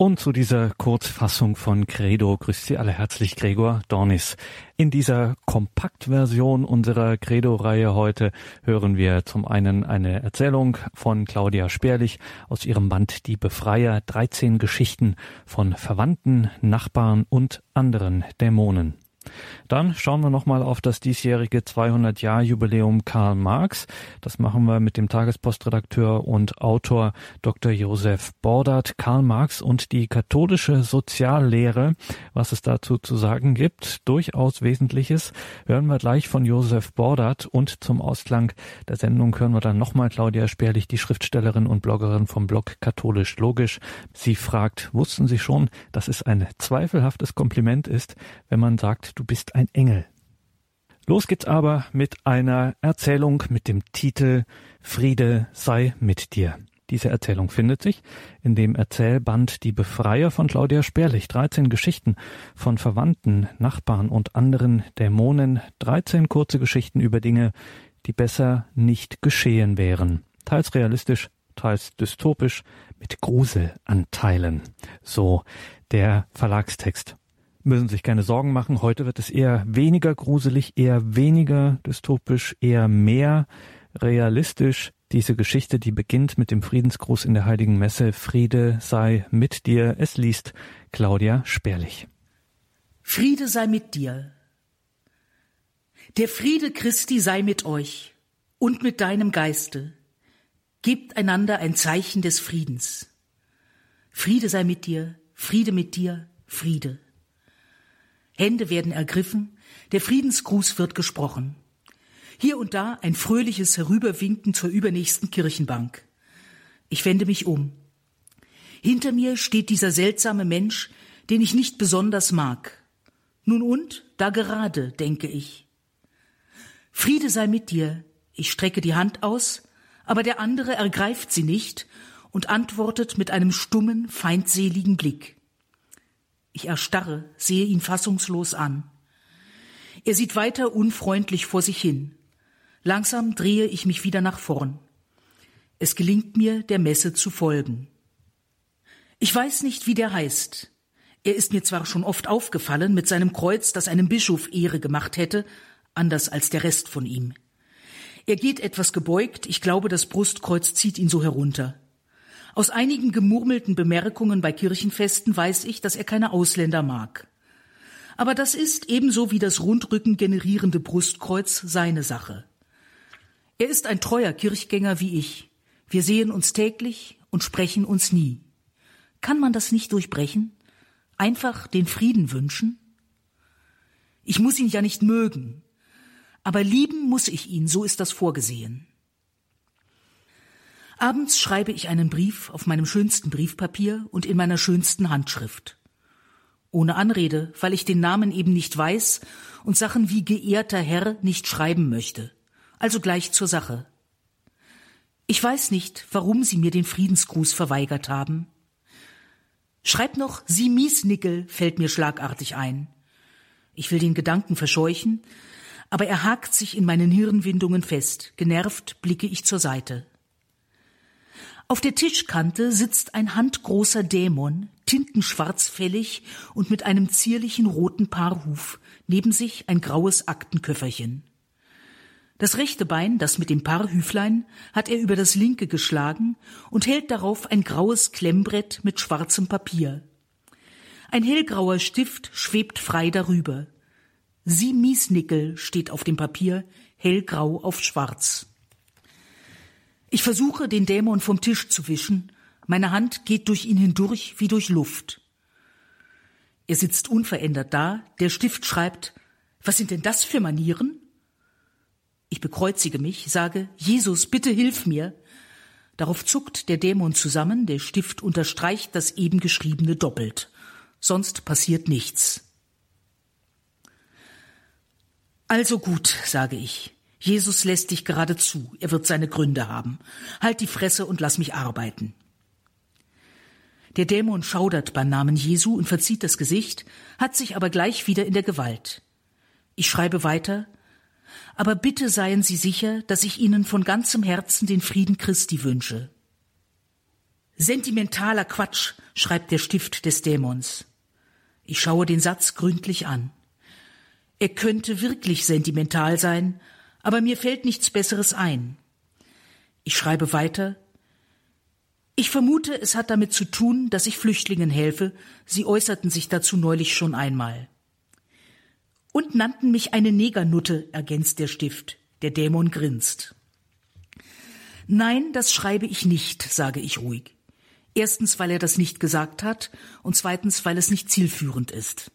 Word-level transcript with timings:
Und 0.00 0.20
zu 0.20 0.30
dieser 0.30 0.70
Kurzfassung 0.78 1.56
von 1.56 1.88
Credo 1.88 2.36
grüßt 2.36 2.66
Sie 2.66 2.78
alle 2.78 2.92
herzlich 2.92 3.34
Gregor 3.34 3.82
Dornis. 3.88 4.36
In 4.76 4.92
dieser 4.92 5.34
Kompaktversion 5.44 6.64
unserer 6.64 7.16
Credo-Reihe 7.16 7.96
heute 7.96 8.30
hören 8.62 8.96
wir 8.96 9.24
zum 9.24 9.44
einen 9.44 9.82
eine 9.82 10.22
Erzählung 10.22 10.76
von 10.94 11.24
Claudia 11.24 11.68
Sperlich 11.68 12.20
aus 12.48 12.64
ihrem 12.64 12.88
Band 12.88 13.26
Die 13.26 13.36
Befreier, 13.36 14.00
13 14.06 14.58
Geschichten 14.58 15.16
von 15.44 15.72
Verwandten, 15.72 16.48
Nachbarn 16.60 17.26
und 17.28 17.64
anderen 17.74 18.24
Dämonen. 18.40 18.94
Dann 19.68 19.94
schauen 19.94 20.20
wir 20.20 20.30
nochmal 20.30 20.62
auf 20.62 20.80
das 20.80 21.00
diesjährige 21.00 21.58
200-Jahr-Jubiläum 21.58 23.04
Karl 23.04 23.34
Marx. 23.34 23.86
Das 24.20 24.38
machen 24.38 24.64
wir 24.64 24.80
mit 24.80 24.96
dem 24.96 25.08
Tagespostredakteur 25.08 26.26
und 26.26 26.60
Autor 26.60 27.12
Dr. 27.42 27.72
Josef 27.72 28.32
Bordert. 28.42 28.98
Karl 28.98 29.22
Marx 29.22 29.62
und 29.62 29.92
die 29.92 30.08
katholische 30.08 30.82
Soziallehre, 30.82 31.94
was 32.34 32.52
es 32.52 32.62
dazu 32.62 32.98
zu 32.98 33.16
sagen 33.16 33.54
gibt, 33.54 34.08
durchaus 34.08 34.62
Wesentliches, 34.62 35.32
hören 35.66 35.86
wir 35.86 35.98
gleich 35.98 36.28
von 36.28 36.44
Josef 36.44 36.92
Bordert 36.92 37.46
und 37.46 37.82
zum 37.84 38.00
Ausklang 38.00 38.52
der 38.88 38.96
Sendung 38.96 39.38
hören 39.38 39.52
wir 39.52 39.60
dann 39.60 39.78
nochmal 39.78 40.08
Claudia 40.08 40.48
Sperlich, 40.48 40.88
die 40.88 40.98
Schriftstellerin 40.98 41.66
und 41.66 41.82
Bloggerin 41.82 42.26
vom 42.26 42.46
Blog 42.46 42.76
Katholisch 42.80 43.36
Logisch. 43.36 43.78
Sie 44.12 44.34
fragt, 44.34 44.90
wussten 44.92 45.26
Sie 45.26 45.38
schon, 45.38 45.70
dass 45.92 46.08
es 46.08 46.22
ein 46.22 46.46
zweifelhaftes 46.58 47.34
Kompliment 47.34 47.88
ist, 47.88 48.16
wenn 48.48 48.60
man 48.60 48.78
sagt, 48.78 49.17
du 49.18 49.24
bist 49.24 49.54
ein 49.54 49.68
Engel. 49.72 50.06
Los 51.06 51.26
geht's 51.26 51.46
aber 51.46 51.86
mit 51.92 52.16
einer 52.24 52.76
Erzählung 52.82 53.42
mit 53.48 53.66
dem 53.66 53.82
Titel 53.92 54.44
Friede 54.80 55.48
sei 55.52 55.94
mit 55.98 56.36
dir. 56.36 56.58
Diese 56.90 57.08
Erzählung 57.08 57.50
findet 57.50 57.82
sich 57.82 58.02
in 58.42 58.54
dem 58.54 58.74
Erzählband 58.74 59.64
Die 59.64 59.72
Befreier 59.72 60.30
von 60.30 60.46
Claudia 60.46 60.82
Sperlich. 60.82 61.28
13 61.28 61.68
Geschichten 61.68 62.16
von 62.54 62.78
Verwandten, 62.78 63.48
Nachbarn 63.58 64.08
und 64.08 64.36
anderen 64.36 64.84
Dämonen. 64.98 65.60
13 65.80 66.28
kurze 66.28 66.58
Geschichten 66.58 67.00
über 67.00 67.20
Dinge, 67.20 67.52
die 68.06 68.12
besser 68.12 68.66
nicht 68.74 69.20
geschehen 69.20 69.76
wären. 69.76 70.24
Teils 70.44 70.74
realistisch, 70.74 71.28
teils 71.56 71.94
dystopisch, 71.96 72.62
mit 73.00 73.20
Gruselanteilen. 73.20 74.62
So 75.02 75.42
der 75.90 76.26
Verlagstext 76.32 77.16
müssen 77.64 77.88
sich 77.88 78.02
keine 78.02 78.22
Sorgen 78.22 78.52
machen. 78.52 78.82
Heute 78.82 79.06
wird 79.06 79.18
es 79.18 79.30
eher 79.30 79.64
weniger 79.66 80.14
gruselig, 80.14 80.72
eher 80.76 81.16
weniger 81.16 81.78
dystopisch, 81.86 82.56
eher 82.60 82.88
mehr 82.88 83.46
realistisch. 83.94 84.92
Diese 85.12 85.34
Geschichte, 85.34 85.78
die 85.78 85.92
beginnt 85.92 86.36
mit 86.38 86.50
dem 86.50 86.62
Friedensgruß 86.62 87.24
in 87.24 87.34
der 87.34 87.46
Heiligen 87.46 87.78
Messe. 87.78 88.12
Friede 88.12 88.78
sei 88.80 89.26
mit 89.30 89.66
dir. 89.66 89.96
Es 89.98 90.16
liest 90.16 90.52
Claudia 90.92 91.42
Sperlich. 91.44 92.08
Friede 93.02 93.48
sei 93.48 93.66
mit 93.66 93.94
dir. 93.94 94.32
Der 96.16 96.28
Friede 96.28 96.70
Christi 96.70 97.20
sei 97.20 97.42
mit 97.42 97.64
euch 97.64 98.14
und 98.58 98.82
mit 98.82 99.00
deinem 99.00 99.32
Geiste. 99.32 99.94
Gebt 100.82 101.16
einander 101.16 101.58
ein 101.58 101.74
Zeichen 101.74 102.22
des 102.22 102.38
Friedens. 102.38 103.08
Friede 104.10 104.48
sei 104.48 104.64
mit 104.64 104.86
dir, 104.86 105.14
Friede 105.34 105.72
mit 105.72 105.96
dir, 105.96 106.28
Friede. 106.46 106.98
Hände 108.38 108.70
werden 108.70 108.92
ergriffen, 108.92 109.56
der 109.90 110.00
Friedensgruß 110.00 110.78
wird 110.78 110.94
gesprochen. 110.94 111.56
Hier 112.38 112.56
und 112.56 112.72
da 112.72 112.96
ein 113.02 113.14
fröhliches 113.14 113.76
Herüberwinken 113.76 114.54
zur 114.54 114.70
übernächsten 114.70 115.32
Kirchenbank. 115.32 116.04
Ich 116.88 117.04
wende 117.04 117.26
mich 117.26 117.46
um. 117.46 117.72
Hinter 118.80 119.10
mir 119.10 119.36
steht 119.36 119.70
dieser 119.70 119.90
seltsame 119.90 120.44
Mensch, 120.44 120.90
den 121.30 121.40
ich 121.40 121.52
nicht 121.52 121.78
besonders 121.78 122.30
mag. 122.30 122.80
Nun 123.44 123.60
und, 123.60 124.04
da 124.18 124.30
gerade, 124.30 124.92
denke 124.92 125.26
ich. 125.26 125.66
Friede 126.92 127.30
sei 127.30 127.48
mit 127.48 127.70
dir. 127.72 128.04
Ich 128.34 128.52
strecke 128.52 128.80
die 128.80 128.94
Hand 128.94 129.24
aus, 129.24 129.62
aber 130.04 130.22
der 130.22 130.38
andere 130.38 130.74
ergreift 130.74 131.32
sie 131.32 131.42
nicht 131.42 131.88
und 132.30 132.48
antwortet 132.48 133.18
mit 133.18 133.32
einem 133.32 133.50
stummen, 133.50 134.08
feindseligen 134.08 134.96
Blick. 134.96 135.37
Ich 136.58 136.66
erstarre, 136.66 137.24
sehe 137.36 137.66
ihn 137.66 137.80
fassungslos 137.80 138.52
an. 138.52 138.82
Er 140.04 140.16
sieht 140.16 140.34
weiter 140.34 140.74
unfreundlich 140.74 141.46
vor 141.46 141.62
sich 141.62 141.80
hin. 141.80 142.16
Langsam 142.82 143.36
drehe 143.36 143.66
ich 143.66 143.86
mich 143.86 144.02
wieder 144.02 144.20
nach 144.20 144.40
vorn. 144.40 144.80
Es 145.78 145.94
gelingt 145.94 146.36
mir, 146.36 146.64
der 146.64 146.80
Messe 146.80 147.12
zu 147.12 147.30
folgen. 147.30 147.86
Ich 149.20 149.32
weiß 149.32 149.62
nicht, 149.62 149.86
wie 149.86 149.94
der 149.94 150.12
heißt. 150.12 150.72
Er 151.22 151.36
ist 151.36 151.52
mir 151.52 151.62
zwar 151.62 151.86
schon 151.86 152.02
oft 152.02 152.26
aufgefallen 152.26 152.92
mit 152.92 153.06
seinem 153.06 153.32
Kreuz, 153.32 153.72
das 153.72 153.86
einem 153.86 154.08
Bischof 154.08 154.52
Ehre 154.52 154.80
gemacht 154.80 155.16
hätte, 155.16 155.46
anders 155.94 156.28
als 156.28 156.50
der 156.50 156.64
Rest 156.64 156.88
von 156.88 157.06
ihm. 157.06 157.34
Er 158.26 158.34
geht 158.34 158.58
etwas 158.58 158.92
gebeugt, 158.92 159.46
ich 159.46 159.60
glaube, 159.60 159.88
das 159.88 160.06
Brustkreuz 160.06 160.74
zieht 160.74 160.98
ihn 160.98 161.08
so 161.08 161.22
herunter. 161.22 161.78
Aus 162.54 162.70
einigen 162.70 163.12
gemurmelten 163.12 163.74
Bemerkungen 163.74 164.40
bei 164.40 164.52
Kirchenfesten 164.52 165.36
weiß 165.36 165.64
ich, 165.64 165.80
dass 165.80 165.96
er 165.96 166.04
keine 166.04 166.32
Ausländer 166.32 166.82
mag. 166.82 167.28
Aber 168.16 168.34
das 168.34 168.56
ist 168.56 168.86
ebenso 168.86 169.30
wie 169.30 169.38
das 169.38 169.60
Rundrücken 169.60 170.16
generierende 170.16 170.80
Brustkreuz 170.80 171.62
seine 171.64 172.02
Sache. 172.02 172.44
Er 173.58 173.68
ist 173.68 173.86
ein 173.86 174.00
treuer 174.00 174.32
Kirchgänger 174.32 174.98
wie 174.98 175.16
ich. 175.18 175.50
Wir 175.88 176.02
sehen 176.02 176.32
uns 176.32 176.52
täglich 176.52 177.18
und 177.30 177.44
sprechen 177.44 177.84
uns 177.84 178.10
nie. 178.10 178.40
Kann 179.20 179.38
man 179.38 179.52
das 179.52 179.70
nicht 179.70 179.92
durchbrechen? 179.92 180.56
Einfach 181.16 181.68
den 181.68 181.86
Frieden 181.86 182.32
wünschen? 182.32 182.78
Ich 184.24 184.40
muss 184.40 184.58
ihn 184.58 184.68
ja 184.68 184.82
nicht 184.82 185.00
mögen, 185.00 185.62
aber 186.42 186.64
lieben 186.64 187.08
muss 187.08 187.28
ich 187.28 187.48
ihn, 187.50 187.68
so 187.68 187.84
ist 187.84 188.00
das 188.00 188.10
vorgesehen. 188.10 188.87
Abends 191.00 191.38
schreibe 191.38 191.70
ich 191.70 191.88
einen 191.88 192.10
Brief 192.10 192.50
auf 192.50 192.66
meinem 192.66 192.84
schönsten 192.84 193.30
Briefpapier 193.30 194.06
und 194.10 194.26
in 194.26 194.36
meiner 194.36 194.58
schönsten 194.58 195.10
Handschrift. 195.10 195.78
Ohne 196.72 196.96
Anrede, 196.96 197.52
weil 197.60 197.72
ich 197.72 197.84
den 197.84 198.00
Namen 198.00 198.32
eben 198.32 198.52
nicht 198.52 198.76
weiß 198.76 199.20
und 199.62 199.78
Sachen 199.78 200.10
wie 200.10 200.24
geehrter 200.24 200.80
Herr 200.80 201.16
nicht 201.22 201.46
schreiben 201.46 201.88
möchte. 201.88 202.32
Also 202.80 202.98
gleich 202.98 203.30
zur 203.30 203.46
Sache. 203.46 203.86
Ich 205.28 205.42
weiß 205.42 205.70
nicht, 205.70 206.04
warum 206.10 206.42
Sie 206.42 206.58
mir 206.58 206.72
den 206.72 206.84
Friedensgruß 206.84 207.52
verweigert 207.52 208.08
haben. 208.08 208.48
Schreib 209.84 210.16
noch 210.16 210.42
Sie 210.46 210.68
Miesnickel 210.68 211.46
fällt 211.46 211.78
mir 211.78 211.88
schlagartig 211.88 212.56
ein. 212.56 212.88
Ich 213.72 213.92
will 213.92 214.00
den 214.00 214.14
Gedanken 214.14 214.56
verscheuchen, 214.56 215.22
aber 215.90 216.08
er 216.08 216.24
hakt 216.24 216.54
sich 216.54 216.76
in 216.76 216.84
meinen 216.84 217.12
Hirnwindungen 217.12 217.82
fest. 217.82 218.32
Genervt 218.36 219.00
blicke 219.00 219.28
ich 219.28 219.44
zur 219.44 219.60
Seite. 219.60 220.04
Auf 221.70 221.82
der 221.82 221.94
Tischkante 221.94 222.72
sitzt 222.72 223.14
ein 223.14 223.34
handgroßer 223.34 224.02
Dämon, 224.02 224.70
tintenschwarzfällig 224.86 226.22
und 226.54 226.70
mit 226.70 226.84
einem 226.84 227.10
zierlichen 227.10 227.66
roten 227.66 228.08
Paarhuf, 228.08 228.80
neben 229.06 229.32
sich 229.32 229.68
ein 229.68 229.82
graues 229.82 230.28
Aktenköfferchen. 230.28 231.24
Das 232.38 232.56
rechte 232.56 232.86
Bein, 232.86 233.18
das 233.18 233.36
mit 233.36 233.50
dem 233.50 233.64
Paarhüflein, 233.64 234.46
hat 234.72 234.88
er 234.88 234.98
über 234.98 235.14
das 235.14 235.34
linke 235.34 235.66
geschlagen 235.66 236.36
und 236.70 236.86
hält 236.86 237.10
darauf 237.10 237.50
ein 237.50 237.62
graues 237.64 238.12
Klemmbrett 238.12 238.80
mit 238.82 238.98
schwarzem 238.98 239.46
Papier. 239.46 240.02
Ein 241.10 241.22
hellgrauer 241.22 241.80
Stift 241.80 242.30
schwebt 242.32 242.78
frei 242.78 243.10
darüber. 243.10 243.66
Sie 244.46 244.72
Miesnickel 244.72 245.58
steht 245.58 245.90
auf 245.90 246.02
dem 246.02 246.16
Papier, 246.16 246.64
hellgrau 246.96 247.62
auf 247.62 247.82
schwarz. 247.82 248.46
Ich 250.10 250.22
versuche, 250.22 250.68
den 250.68 250.86
Dämon 250.86 251.20
vom 251.20 251.40
Tisch 251.40 251.68
zu 251.68 251.88
wischen. 251.88 252.32
Meine 252.66 252.90
Hand 252.90 253.24
geht 253.24 253.48
durch 253.48 253.64
ihn 253.64 253.76
hindurch 253.76 254.36
wie 254.38 254.48
durch 254.48 254.68
Luft. 254.68 255.20
Er 256.66 256.76
sitzt 256.76 257.08
unverändert 257.08 257.72
da, 257.72 258.04
der 258.20 258.28
Stift 258.28 258.66
schreibt, 258.66 259.14
was 259.62 259.76
sind 259.76 259.90
denn 259.90 260.02
das 260.02 260.24
für 260.24 260.40
Manieren? 260.40 261.00
Ich 262.28 262.40
bekreuzige 262.40 262.98
mich, 262.98 263.26
sage, 263.28 263.68
Jesus, 263.76 264.26
bitte 264.26 264.50
hilf 264.50 264.86
mir. 264.86 265.14
Darauf 265.96 266.24
zuckt 266.24 266.68
der 266.68 266.76
Dämon 266.76 267.14
zusammen, 267.14 267.66
der 267.66 267.78
Stift 267.78 268.22
unterstreicht 268.22 268.94
das 268.94 269.12
eben 269.12 269.40
geschriebene 269.40 269.96
doppelt. 269.96 270.50
Sonst 271.00 271.44
passiert 271.44 271.88
nichts. 271.88 272.44
Also 275.48 275.78
gut, 275.78 276.14
sage 276.26 276.56
ich. 276.56 276.97
Jesus 277.20 277.64
lässt 277.64 277.90
dich 277.90 278.04
gerade 278.04 278.36
zu, 278.36 278.74
er 278.80 278.90
wird 278.90 279.06
seine 279.06 279.28
Gründe 279.28 279.68
haben. 279.68 279.98
Halt 280.40 280.60
die 280.60 280.66
Fresse 280.66 281.06
und 281.06 281.20
lass 281.20 281.38
mich 281.38 281.54
arbeiten. 281.54 282.14
Der 283.96 284.04
Dämon 284.04 284.44
schaudert 284.44 284.92
beim 284.92 285.08
Namen 285.08 285.34
Jesu 285.34 285.74
und 285.74 285.88
verzieht 285.88 286.22
das 286.22 286.38
Gesicht, 286.38 286.84
hat 287.18 287.34
sich 287.34 287.56
aber 287.56 287.70
gleich 287.70 288.06
wieder 288.06 288.26
in 288.26 288.34
der 288.34 288.44
Gewalt. 288.44 289.02
Ich 289.74 289.88
schreibe 289.90 290.22
weiter, 290.22 290.66
aber 291.56 291.74
bitte 291.74 292.08
seien 292.08 292.42
Sie 292.42 292.56
sicher, 292.56 293.02
dass 293.02 293.24
ich 293.24 293.38
Ihnen 293.38 293.64
von 293.64 293.82
ganzem 293.82 294.22
Herzen 294.22 294.66
den 294.66 294.80
Frieden 294.80 295.18
Christi 295.18 295.64
wünsche. 295.64 296.10
Sentimentaler 297.56 298.44
Quatsch, 298.44 298.94
schreibt 299.14 299.50
der 299.50 299.58
Stift 299.58 300.04
des 300.04 300.22
Dämons. 300.22 300.84
Ich 301.64 301.80
schaue 301.80 302.06
den 302.06 302.20
Satz 302.20 302.54
gründlich 302.54 303.08
an. 303.08 303.32
Er 304.38 304.50
könnte 304.50 305.00
wirklich 305.00 305.44
sentimental 305.44 306.18
sein, 306.18 306.60
aber 307.08 307.22
mir 307.22 307.38
fällt 307.38 307.64
nichts 307.64 307.88
Besseres 307.88 308.34
ein. 308.34 308.76
Ich 309.82 309.96
schreibe 309.96 310.34
weiter. 310.34 310.76
Ich 312.16 312.28
vermute, 312.28 312.78
es 312.78 312.94
hat 312.96 313.08
damit 313.08 313.32
zu 313.32 313.46
tun, 313.46 313.88
dass 313.88 314.06
ich 314.06 314.18
Flüchtlingen 314.18 314.68
helfe. 314.68 315.14
Sie 315.46 315.64
äußerten 315.64 316.10
sich 316.10 316.28
dazu 316.28 316.58
neulich 316.58 316.94
schon 316.94 317.14
einmal. 317.14 317.66
Und 319.10 319.34
nannten 319.34 319.70
mich 319.70 319.94
eine 319.94 320.12
Negernutte, 320.12 320.90
ergänzt 320.92 321.38
der 321.38 321.46
Stift. 321.46 321.96
Der 322.20 322.30
Dämon 322.30 322.70
grinst. 322.70 323.34
Nein, 324.86 325.32
das 325.32 325.54
schreibe 325.54 325.86
ich 325.86 326.04
nicht, 326.04 326.42
sage 326.42 326.80
ich 326.80 326.98
ruhig. 326.98 327.34
Erstens, 327.94 328.38
weil 328.38 328.50
er 328.50 328.58
das 328.58 328.76
nicht 328.76 329.00
gesagt 329.00 329.42
hat 329.42 329.70
und 330.02 330.14
zweitens, 330.14 330.66
weil 330.66 330.76
es 330.76 330.90
nicht 330.90 331.10
zielführend 331.10 331.70
ist. 331.70 332.10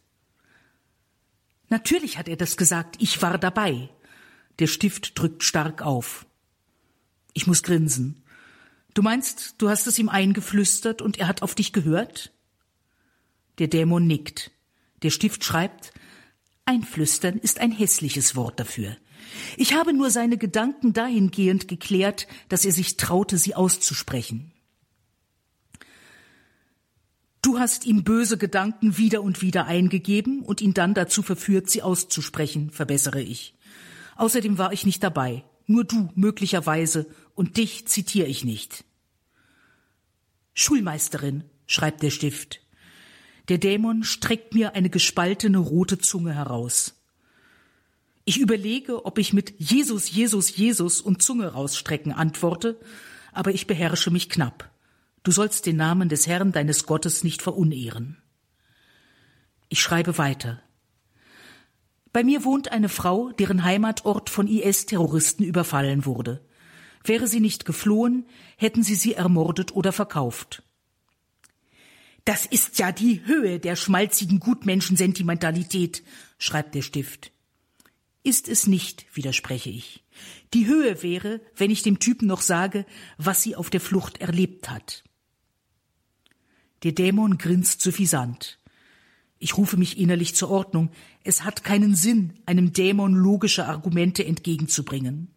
Natürlich 1.69 2.19
hat 2.19 2.27
er 2.27 2.37
das 2.37 2.57
gesagt, 2.57 2.97
ich 2.99 3.23
war 3.23 3.39
dabei. 3.39 3.89
Der 4.59 4.67
Stift 4.67 5.17
drückt 5.17 5.43
stark 5.43 5.81
auf. 5.81 6.25
Ich 7.33 7.47
muss 7.47 7.63
grinsen. 7.63 8.23
Du 8.93 9.01
meinst, 9.01 9.55
du 9.57 9.69
hast 9.69 9.87
es 9.87 9.97
ihm 9.97 10.09
eingeflüstert 10.09 11.01
und 11.01 11.19
er 11.19 11.27
hat 11.27 11.41
auf 11.41 11.55
dich 11.55 11.73
gehört? 11.73 12.31
Der 13.57 13.67
Dämon 13.67 14.05
nickt. 14.05 14.51
Der 15.01 15.09
Stift 15.09 15.43
schreibt, 15.43 15.93
Einflüstern 16.65 17.37
ist 17.37 17.59
ein 17.59 17.71
hässliches 17.71 18.35
Wort 18.35 18.59
dafür. 18.59 18.95
Ich 19.57 19.73
habe 19.73 19.93
nur 19.93 20.11
seine 20.11 20.37
Gedanken 20.37 20.93
dahingehend 20.93 21.67
geklärt, 21.67 22.27
dass 22.49 22.65
er 22.65 22.71
sich 22.71 22.97
traute, 22.97 23.37
sie 23.37 23.55
auszusprechen. 23.55 24.51
Du 27.41 27.59
hast 27.59 27.85
ihm 27.85 28.03
böse 28.03 28.37
Gedanken 28.37 28.97
wieder 28.97 29.21
und 29.21 29.41
wieder 29.41 29.65
eingegeben 29.65 30.43
und 30.43 30.61
ihn 30.61 30.73
dann 30.73 30.93
dazu 30.93 31.21
verführt, 31.21 31.69
sie 31.69 31.81
auszusprechen, 31.81 32.69
verbessere 32.69 33.21
ich. 33.21 33.53
Außerdem 34.23 34.57
war 34.57 34.71
ich 34.71 34.85
nicht 34.85 35.03
dabei. 35.03 35.43
Nur 35.67 35.83
du, 35.83 36.09
möglicherweise, 36.15 37.07
und 37.35 37.57
dich 37.57 37.89
zitiere 37.89 38.25
ich 38.25 38.45
nicht. 38.45 38.85
Schulmeisterin, 40.53 41.43
schreibt 41.67 42.01
der 42.03 42.09
Stift. 42.09 42.61
Der 43.49 43.57
Dämon 43.57 44.05
streckt 44.05 44.53
mir 44.53 44.75
eine 44.75 44.89
gespaltene 44.89 45.57
rote 45.57 45.97
Zunge 45.97 46.33
heraus. 46.33 46.93
Ich 48.23 48.39
überlege, 48.39 49.05
ob 49.05 49.17
ich 49.17 49.33
mit 49.33 49.55
Jesus, 49.59 50.09
Jesus, 50.09 50.55
Jesus 50.55 51.01
und 51.01 51.21
Zunge 51.21 51.47
rausstrecken 51.47 52.13
antworte, 52.13 52.79
aber 53.33 53.53
ich 53.53 53.67
beherrsche 53.67 54.09
mich 54.09 54.29
knapp. 54.29 54.71
Du 55.23 55.33
sollst 55.33 55.65
den 55.65 55.75
Namen 55.75 56.07
des 56.07 56.27
Herrn 56.27 56.53
deines 56.53 56.85
Gottes 56.85 57.25
nicht 57.25 57.41
verunehren. 57.41 58.15
Ich 59.67 59.81
schreibe 59.81 60.17
weiter. 60.17 60.61
Bei 62.13 62.23
mir 62.23 62.45
wohnt 62.45 62.71
eine 62.71 62.89
Frau, 62.89 63.31
deren 63.31 63.63
Heimatort 63.63 64.29
von 64.29 64.47
IS-Terroristen 64.47 65.43
überfallen 65.43 66.05
wurde. 66.05 66.45
Wäre 67.03 67.27
sie 67.27 67.39
nicht 67.39 67.65
geflohen, 67.65 68.27
hätten 68.55 68.83
sie 68.83 68.95
sie 68.95 69.15
ermordet 69.15 69.75
oder 69.75 69.91
verkauft. 69.91 70.63
Das 72.23 72.45
ist 72.45 72.79
ja 72.79 72.91
die 72.91 73.25
Höhe 73.25 73.59
der 73.59 73.75
schmalzigen 73.75 74.39
Gutmenschensentimentalität, 74.39 76.03
schreibt 76.37 76.75
der 76.75 76.83
Stift. 76.83 77.31
Ist 78.21 78.47
es 78.47 78.67
nicht, 78.67 79.05
widerspreche 79.13 79.71
ich. 79.71 80.05
Die 80.53 80.67
Höhe 80.67 81.01
wäre, 81.03 81.41
wenn 81.57 81.71
ich 81.71 81.81
dem 81.81 81.99
Typen 81.99 82.27
noch 82.27 82.41
sage, 82.41 82.85
was 83.17 83.41
sie 83.41 83.55
auf 83.55 83.69
der 83.69 83.81
Flucht 83.81 84.21
erlebt 84.21 84.69
hat. 84.69 85.03
Der 86.83 86.93
Dämon 86.93 87.37
grinst 87.37 87.81
suffisant. 87.81 88.59
Ich 89.39 89.57
rufe 89.57 89.75
mich 89.75 89.97
innerlich 89.97 90.35
zur 90.35 90.49
Ordnung. 90.49 90.89
Es 91.23 91.43
hat 91.43 91.63
keinen 91.63 91.95
Sinn, 91.95 92.33
einem 92.45 92.73
Dämon 92.73 93.13
logische 93.13 93.65
Argumente 93.65 94.25
entgegenzubringen. 94.25 95.29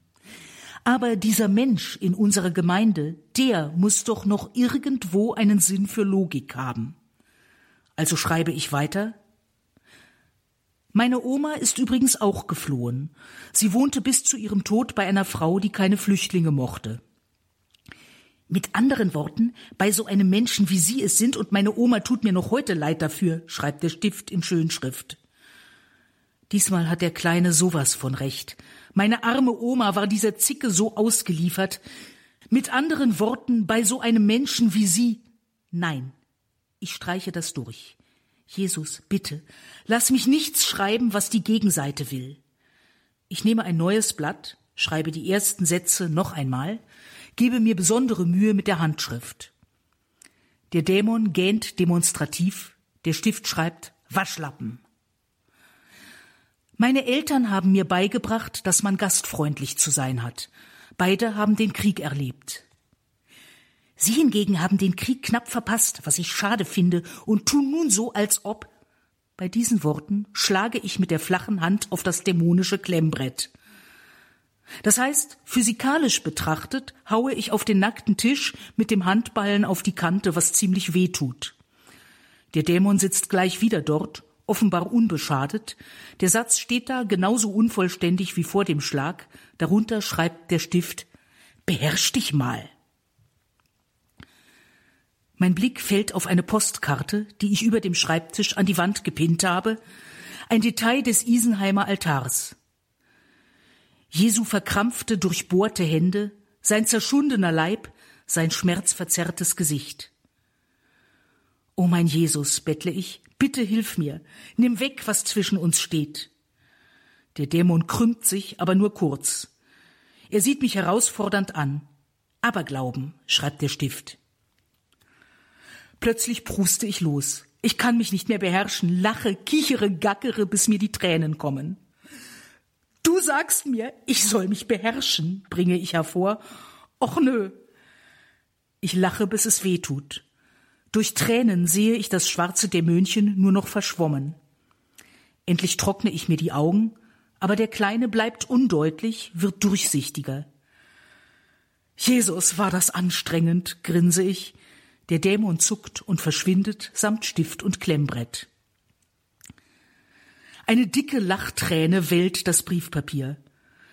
Aber 0.83 1.17
dieser 1.17 1.49
Mensch 1.49 1.97
in 1.97 2.15
unserer 2.15 2.51
Gemeinde, 2.51 3.17
der 3.37 3.73
muss 3.77 4.05
doch 4.05 4.25
noch 4.25 4.55
irgendwo 4.55 5.35
einen 5.35 5.59
Sinn 5.59 5.87
für 5.87 6.03
Logik 6.03 6.55
haben. 6.55 6.97
Also 7.97 8.17
schreibe 8.17 8.53
ich 8.53 8.73
weiter. 8.73 9.15
Meine 10.93 11.23
Oma 11.23 11.55
ist 11.55 11.79
übrigens 11.79 12.21
auch 12.21 12.47
geflohen. 12.47 13.11
Sie 13.53 13.73
wohnte 13.73 14.01
bis 14.01 14.25
zu 14.25 14.37
ihrem 14.37 14.65
Tod 14.65 14.95
bei 14.95 15.07
einer 15.07 15.25
Frau, 15.25 15.59
die 15.59 15.71
keine 15.71 15.97
Flüchtlinge 15.97 16.51
mochte. 16.51 17.01
Mit 18.49 18.71
anderen 18.75 19.13
Worten, 19.13 19.55
bei 19.77 19.91
so 19.91 20.07
einem 20.07 20.31
Menschen 20.31 20.71
wie 20.71 20.79
Sie 20.79 21.03
es 21.03 21.19
sind 21.19 21.37
und 21.37 21.53
meine 21.53 21.77
Oma 21.77 22.01
tut 22.01 22.23
mir 22.23 22.33
noch 22.33 22.51
heute 22.51 22.75
leid 22.75 23.03
dafür, 23.03 23.43
schreibt 23.47 23.83
der 23.83 23.89
Stift 23.89 24.31
in 24.31 24.43
Schönschrift. 24.43 25.19
Diesmal 26.53 26.89
hat 26.89 27.03
der 27.03 27.11
Kleine 27.11 27.53
sowas 27.53 27.95
von 27.95 28.15
recht. 28.15 28.57
Meine 28.95 29.25
arme 29.25 29.53
Oma 29.53 29.95
war 29.95 30.07
dieser 30.07 30.37
Zicke 30.37 30.71
so 30.71 30.97
ausgeliefert. 30.97 31.81
Mit 32.49 32.73
anderen 32.73 33.19
Worten, 33.19 33.67
bei 33.67 33.83
so 33.83 34.01
einem 34.01 34.25
Menschen 34.27 34.73
wie 34.75 34.87
Sie. 34.87 35.23
Nein, 35.71 36.13
ich 36.79 36.95
streiche 36.95 37.33
das 37.33 37.53
durch. 37.53 37.97
Jesus, 38.47 39.03
bitte, 39.09 39.43
lass 39.87 40.11
mich 40.11 40.29
nichts 40.29 40.65
schreiben, 40.65 41.13
was 41.13 41.31
die 41.31 41.43
Gegenseite 41.43 42.13
will. 42.13 42.39
Ich 43.29 43.45
nehme 43.45 43.65
ein 43.65 43.77
neues 43.77 44.13
Blatt, 44.13 44.57
schreibe 44.77 45.11
die 45.11 45.29
ersten 45.31 45.67
Sätze 45.67 46.09
noch 46.09 46.33
einmal, 46.33 46.79
gebe 47.35 47.59
mir 47.59 47.75
besondere 47.75 48.25
Mühe 48.25 48.55
mit 48.55 48.69
der 48.69 48.79
Handschrift. 48.79 49.53
Der 50.73 50.83
Dämon 50.83 51.33
gähnt 51.33 51.81
demonstrativ, 51.81 52.77
der 53.05 53.15
Stift 53.15 53.49
schreibt 53.49 53.93
Waschlappen. 54.11 54.86
Meine 56.79 57.07
Eltern 57.07 57.51
haben 57.51 57.73
mir 57.73 57.87
beigebracht, 57.87 58.67
dass 58.67 58.83
man 58.83 58.99
gastfreundlich 58.99 59.79
zu 59.79 59.91
sein 59.91 60.23
hat. 60.23 60.51
Beide 60.99 61.35
haben 61.35 61.57
den 61.57 61.73
Krieg 61.73 62.01
erlebt. 62.01 62.65
Sie 63.97 64.13
hingegen 64.13 64.61
haben 64.61 64.77
den 64.77 64.95
Krieg 64.95 65.23
knapp 65.23 65.49
verpasst, 65.49 66.03
was 66.05 66.19
ich 66.19 66.31
schade 66.31 66.67
finde, 66.67 67.03
und 67.25 67.47
tun 67.47 67.71
nun 67.71 67.89
so, 67.89 68.13
als 68.13 68.45
ob. 68.45 68.69
Bei 69.39 69.49
diesen 69.49 69.85
Worten 69.85 70.27
schlage 70.35 70.79
ich 70.79 70.99
mit 70.99 71.11
der 71.11 71.21
flachen 71.21 71.63
Hand 71.63 71.89
auf 71.91 72.03
das 72.03 72.25
dämonische 72.25 72.79
Klemmbrett. 72.79 73.51
Das 74.83 74.99
heißt, 74.99 75.39
physikalisch 75.45 76.23
betrachtet 76.23 76.93
haue 77.09 77.33
ich 77.33 77.53
auf 77.53 77.65
den 77.65 77.79
nackten 77.79 78.19
Tisch 78.19 78.55
mit 78.77 78.91
dem 78.91 79.07
Handballen 79.07 79.65
auf 79.65 79.83
die 79.83 79.95
Kante, 79.95 80.37
was 80.37 80.53
ziemlich 80.53 80.93
weh 80.93 81.09
tut. 81.09 81.55
Der 82.55 82.65
Dämon 82.65 82.99
sitzt 82.99 83.31
gleich 83.31 83.61
wieder 83.61 83.81
dort, 83.81 84.25
offenbar 84.47 84.93
unbeschadet. 84.93 85.77
Der 86.21 86.29
Satz 86.29 86.59
steht 86.59 86.89
da 86.89 87.03
genauso 87.03 87.51
unvollständig 87.51 88.37
wie 88.37 88.45
vor 88.45 88.65
dem 88.65 88.81
Schlag. 88.81 89.29
Darunter 89.59 90.03
schreibt 90.03 90.51
der 90.51 90.59
Stift 90.59 91.07
Beherrsch 91.67 92.13
dich 92.13 92.33
mal. 92.33 92.69
Mein 95.35 95.55
Blick 95.55 95.81
fällt 95.81 96.15
auf 96.15 96.27
eine 96.27 96.43
Postkarte, 96.43 97.27
die 97.41 97.53
ich 97.53 97.63
über 97.63 97.81
dem 97.81 97.95
Schreibtisch 97.95 98.57
an 98.57 98.67
die 98.67 98.79
Wand 98.79 99.05
gepinnt 99.05 99.45
habe, 99.45 99.79
ein 100.49 100.61
Detail 100.61 101.03
des 101.03 101.27
Isenheimer 101.27 101.87
Altars. 101.87 102.57
Jesu 104.09 104.45
verkrampfte, 104.45 105.19
durchbohrte 105.19 105.85
Hände, 105.85 106.33
sein 106.63 106.87
zerschundener 106.87 107.53
Leib, 107.53 107.93
sein 108.27 108.51
schmerzverzerrtes 108.51 109.57
Gesicht. 109.57 110.13
O 111.77 111.87
mein 111.87 112.07
Jesus, 112.07 112.61
bettle 112.61 112.91
ich, 112.91 113.23
bitte 113.39 113.63
hilf 113.63 113.99
mir, 113.99 114.23
nimm 114.57 114.81
weg, 114.81 115.07
was 115.07 115.25
zwischen 115.25 115.59
uns 115.59 115.81
steht. 115.81 116.31
Der 117.37 117.47
Dämon 117.47 117.87
krümmt 117.87 118.25
sich, 118.25 118.61
aber 118.61 118.75
nur 118.75 118.95
kurz. 118.95 119.55
Er 120.31 120.41
sieht 120.41 120.63
mich 120.63 120.75
herausfordernd 120.75 121.55
an. 121.55 121.83
Aberglauben, 122.41 123.15
schreibt 123.27 123.61
der 123.61 123.69
Stift. 123.69 124.19
Plötzlich 126.01 126.45
pruste 126.45 126.87
ich 126.87 127.01
los. 127.01 127.45
Ich 127.61 127.77
kann 127.77 127.99
mich 127.99 128.13
nicht 128.13 128.29
mehr 128.29 128.39
beherrschen, 128.39 129.03
lache, 129.03 129.35
kichere, 129.35 129.91
gackere, 129.91 130.47
bis 130.47 130.69
mir 130.69 130.79
die 130.79 130.93
Tränen 130.93 131.37
kommen. 131.37 131.77
Du 133.03 133.21
sagst 133.21 133.67
mir, 133.67 133.93
ich 134.07 134.25
soll 134.25 134.49
mich 134.49 134.67
beherrschen, 134.67 135.45
bringe 135.51 135.77
ich 135.77 135.93
hervor. 135.93 136.41
Och 137.01 137.21
nö. 137.21 137.51
Ich 138.81 138.95
lache, 138.95 139.27
bis 139.27 139.47
es 139.47 139.63
weh 139.63 139.79
tut. 139.79 140.25
Durch 140.97 141.13
Tränen 141.13 141.67
sehe 141.67 141.95
ich 141.95 142.09
das 142.09 142.27
schwarze 142.27 142.71
Dämönchen 142.71 143.39
nur 143.39 143.53
noch 143.53 143.67
verschwommen. 143.67 144.35
Endlich 145.45 145.77
trockne 145.77 146.11
ich 146.11 146.31
mir 146.31 146.39
die 146.39 146.53
Augen, 146.53 146.95
aber 147.39 147.55
der 147.55 147.69
Kleine 147.69 148.09
bleibt 148.09 148.49
undeutlich, 148.49 149.31
wird 149.35 149.63
durchsichtiger. 149.63 150.47
Jesus, 151.99 152.57
war 152.57 152.71
das 152.71 152.89
anstrengend, 152.89 153.85
grinse 153.85 154.23
ich. 154.23 154.55
Der 155.11 155.19
Dämon 155.19 155.59
zuckt 155.59 156.01
und 156.01 156.23
verschwindet 156.23 156.93
samt 156.95 157.27
Stift 157.27 157.63
und 157.63 157.79
Klemmbrett. 157.79 158.49
Eine 160.67 160.87
dicke 160.87 161.19
Lachträne 161.19 162.11
wellt 162.11 162.49
das 162.49 162.63
Briefpapier. 162.63 163.37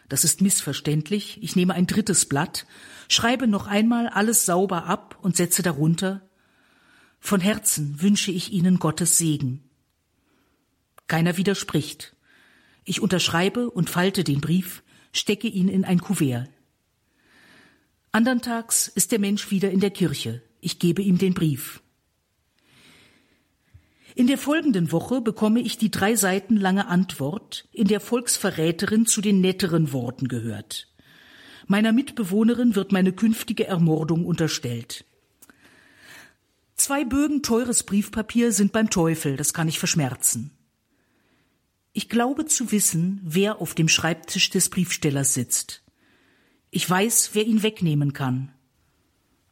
Das 0.08 0.24
ist 0.24 0.40
missverständlich. 0.40 1.44
Ich 1.44 1.58
nehme 1.58 1.74
ein 1.74 1.86
drittes 1.86 2.28
Blatt, 2.28 2.66
schreibe 3.10 3.48
noch 3.48 3.68
einmal 3.68 4.08
alles 4.08 4.46
sauber 4.46 4.86
ab 4.86 5.20
und 5.22 5.36
setze 5.36 5.64
darunter 5.64 6.22
Von 7.26 7.40
Herzen 7.40 8.02
wünsche 8.02 8.32
ich 8.32 8.52
Ihnen 8.52 8.80
Gottes 8.80 9.18
Segen. 9.18 9.64
Keiner 11.08 11.38
widerspricht. 11.38 12.18
Ich 12.84 13.00
unterschreibe 13.00 13.72
und 13.72 13.90
falte 13.90 14.26
den 14.26 14.42
Brief, 14.42 14.84
stecke 15.14 15.48
ihn 15.48 15.70
in 15.70 15.86
ein 15.86 16.02
Kuvert. 16.02 16.50
Andern 18.12 18.42
Tags 18.42 18.90
ist 18.90 19.14
der 19.14 19.20
Mensch 19.20 19.52
wieder 19.52 19.72
in 19.72 19.80
der 19.80 19.92
Kirche. 19.92 20.44
Ich 20.60 20.80
gebe 20.80 21.02
ihm 21.02 21.18
den 21.18 21.34
Brief. 21.34 21.82
In 24.16 24.28
der 24.28 24.38
folgenden 24.38 24.92
Woche 24.92 25.22
bekomme 25.22 25.62
ich 25.62 25.78
die 25.78 25.92
drei 25.92 26.16
Seiten 26.16 26.58
lange 26.58 26.88
Antwort, 26.88 27.70
in 27.72 27.88
der 27.88 28.02
Volksverräterin 28.02 29.06
zu 29.06 29.22
den 29.22 29.40
netteren 29.40 29.94
Worten 29.94 30.28
gehört. 30.28 30.94
Meiner 31.68 31.94
Mitbewohnerin 31.94 32.76
wird 32.76 32.92
meine 32.92 33.14
künftige 33.14 33.66
Ermordung 33.66 34.26
unterstellt. 34.26 35.06
Zwei 36.76 37.06
Bögen 37.06 37.44
teures 37.44 37.84
Briefpapier 37.84 38.52
sind 38.52 38.72
beim 38.72 38.90
Teufel, 38.90 39.38
das 39.38 39.54
kann 39.54 39.68
ich 39.68 39.80
verschmerzen. 39.80 40.52
Ich 41.94 42.10
glaube 42.10 42.46
zu 42.46 42.72
wissen, 42.72 43.22
wer 43.24 43.62
auf 43.62 43.76
dem 43.76 43.88
Schreibtisch 43.88 44.50
des 44.50 44.70
Briefstellers 44.70 45.34
sitzt. 45.34 45.84
Ich 46.72 46.90
weiß, 46.90 47.32
wer 47.34 47.46
ihn 47.46 47.62
wegnehmen 47.62 48.14
kann. 48.14 48.52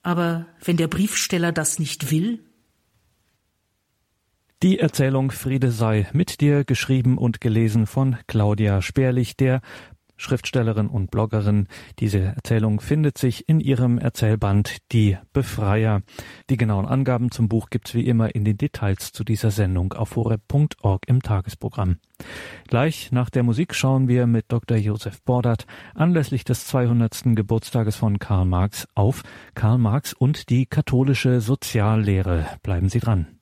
Aber 0.01 0.48
wenn 0.63 0.78
der 0.78 0.88
Briefsteller 0.88 1.51
das 1.51 1.78
nicht 1.78 2.10
will, 2.10 2.44
die 4.63 4.78
Erzählung 4.78 5.32
Friede 5.32 5.72
sei 5.72 6.08
mit 6.13 6.40
dir, 6.40 6.63
geschrieben 6.63 7.18
und 7.18 7.42
gelesen 7.42 7.88
von 7.88 8.18
Claudia 8.28 8.84
Sperlich, 8.84 9.36
der 9.36 9.62
Schriftstellerin 10.22 10.88
und 10.88 11.12
Bloggerin. 11.12 11.68
Diese 12.00 12.20
Erzählung 12.20 12.80
findet 12.80 13.18
sich 13.18 13.50
in 13.50 13.60
ihrem 13.60 13.98
Erzählband 13.98 14.78
Die 14.92 15.18
Befreier. 15.34 16.01
Die 16.50 16.58
genauen 16.58 16.86
Angaben 16.86 17.32
zum 17.32 17.50
Buch 17.50 17.70
gibt's 17.70 17.94
wie 17.94 18.06
immer 18.08 18.34
in 18.36 18.46
den 18.46 18.58
Details 18.58 19.12
zu 19.12 19.24
dieser 19.24 19.51
Sendung 19.51 19.94
auf 19.94 20.16
horeb.org 20.16 21.08
im 21.08 21.22
Tagesprogramm. 21.22 21.98
Gleich 22.68 23.12
nach 23.12 23.30
der 23.30 23.44
Musik 23.44 23.74
schauen 23.74 24.08
wir 24.08 24.28
mit 24.28 24.46
Dr. 24.50 24.78
Josef 24.78 25.22
Bordert 25.24 25.66
anlässlich 25.96 26.44
des 26.44 26.68
200. 26.68 27.36
Geburtstages 27.36 27.96
von 27.96 28.20
Karl 28.20 28.46
Marx 28.46 28.88
auf 28.94 29.24
Karl 29.56 29.80
Marx 29.80 30.13
und 30.13 30.50
die 30.50 30.68
katholische 30.68 31.42
Soziallehre. 31.42 32.46
Bleiben 32.62 32.90
Sie 32.90 33.00
dran. 33.00 33.40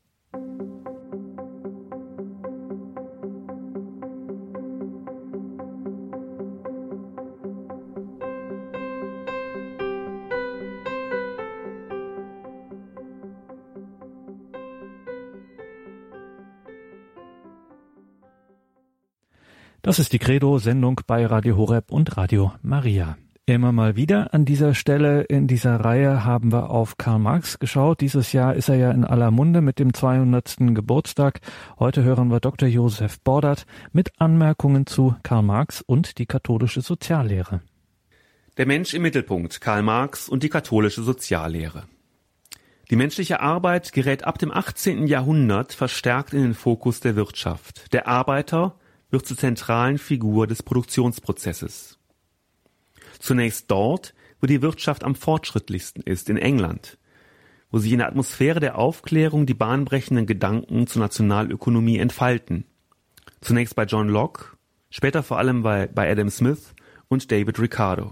Das 19.90 19.98
ist 19.98 20.14
die 20.14 20.20
Credo-Sendung 20.20 21.02
bei 21.08 21.26
Radio 21.26 21.58
Horeb 21.58 21.92
und 21.92 22.16
Radio 22.16 22.52
Maria. 22.62 23.18
Immer 23.48 23.72
mal 23.72 23.96
wieder 23.96 24.36
an 24.36 24.46
dieser 24.46 24.76
Stelle 24.76 25.24
in 25.24 25.48
dieser 25.48 25.78
Reihe 25.78 26.24
haben 26.24 26.52
wir 26.52 26.70
auf 26.70 27.00
Karl 27.00 27.18
Marx 27.18 27.58
geschaut. 27.58 28.00
Dieses 28.00 28.32
Jahr 28.32 28.54
ist 28.54 28.70
er 28.70 28.76
ja 28.76 28.92
in 28.92 29.04
aller 29.04 29.32
Munde 29.32 29.62
mit 29.62 29.80
dem 29.80 29.96
200. 29.96 30.58
Geburtstag. 30.76 31.42
Heute 31.80 32.04
hören 32.04 32.30
wir 32.30 32.40
Dr. 32.40 32.70
Josef 32.70 33.20
Bordert 33.22 33.66
mit 33.92 34.12
Anmerkungen 34.20 34.86
zu 34.86 35.16
Karl 35.24 35.42
Marx 35.42 35.82
und 35.82 36.20
die 36.20 36.28
katholische 36.28 36.82
Soziallehre. 36.82 37.62
Der 38.58 38.68
Mensch 38.68 38.94
im 38.94 39.02
Mittelpunkt, 39.02 39.60
Karl 39.60 39.82
Marx 39.82 40.30
und 40.30 40.44
die 40.44 40.50
katholische 40.50 41.02
Soziallehre. 41.02 41.86
Die 42.92 42.96
menschliche 42.96 43.40
Arbeit 43.40 43.92
gerät 43.92 44.24
ab 44.24 44.38
dem 44.38 44.52
18. 44.52 45.08
Jahrhundert 45.08 45.74
verstärkt 45.74 46.36
in 46.36 46.44
den 46.44 46.54
Fokus 46.54 47.00
der 47.00 47.16
Wirtschaft. 47.16 47.92
Der 47.92 48.08
Arbeiter 48.08 48.76
wird 49.10 49.26
zur 49.26 49.38
zentralen 49.38 49.98
Figur 49.98 50.48
des 50.48 50.64
Produktionsprozesses. 50.64 51.98
Zunächst 53.20 53.70
dort, 53.70 54.14
wo 54.40 54.48
die 54.48 54.62
Wirtschaft 54.62 55.04
am 55.04 55.16
fortschrittlichsten 55.16 56.04
ist, 56.04 56.30
in 56.30 56.38
England, 56.38 56.98
wo 57.72 57.80
sich 57.80 57.92
in 57.92 58.00
der 58.00 58.08
Atmosphäre 58.08 58.60
der 58.60 58.78
Aufklärung 58.78 59.46
die 59.46 59.54
bahnbrechenden 59.54 60.26
Gedanken 60.26 60.88
zur 60.88 61.02
Nationalökonomie 61.02 61.98
entfalten. 61.98 62.66
Zunächst 63.42 63.76
bei 63.76 63.84
John 63.84 64.10
Locke, 64.10 64.58
später 64.90 65.24
vor 65.24 65.38
allem 65.38 65.64
bei, 65.64 65.88
bei 65.88 66.10
Adam 66.10 66.30
Smith 66.30 66.74
und 67.08 67.32
David 67.32 67.60
Ricardo. 67.60 68.12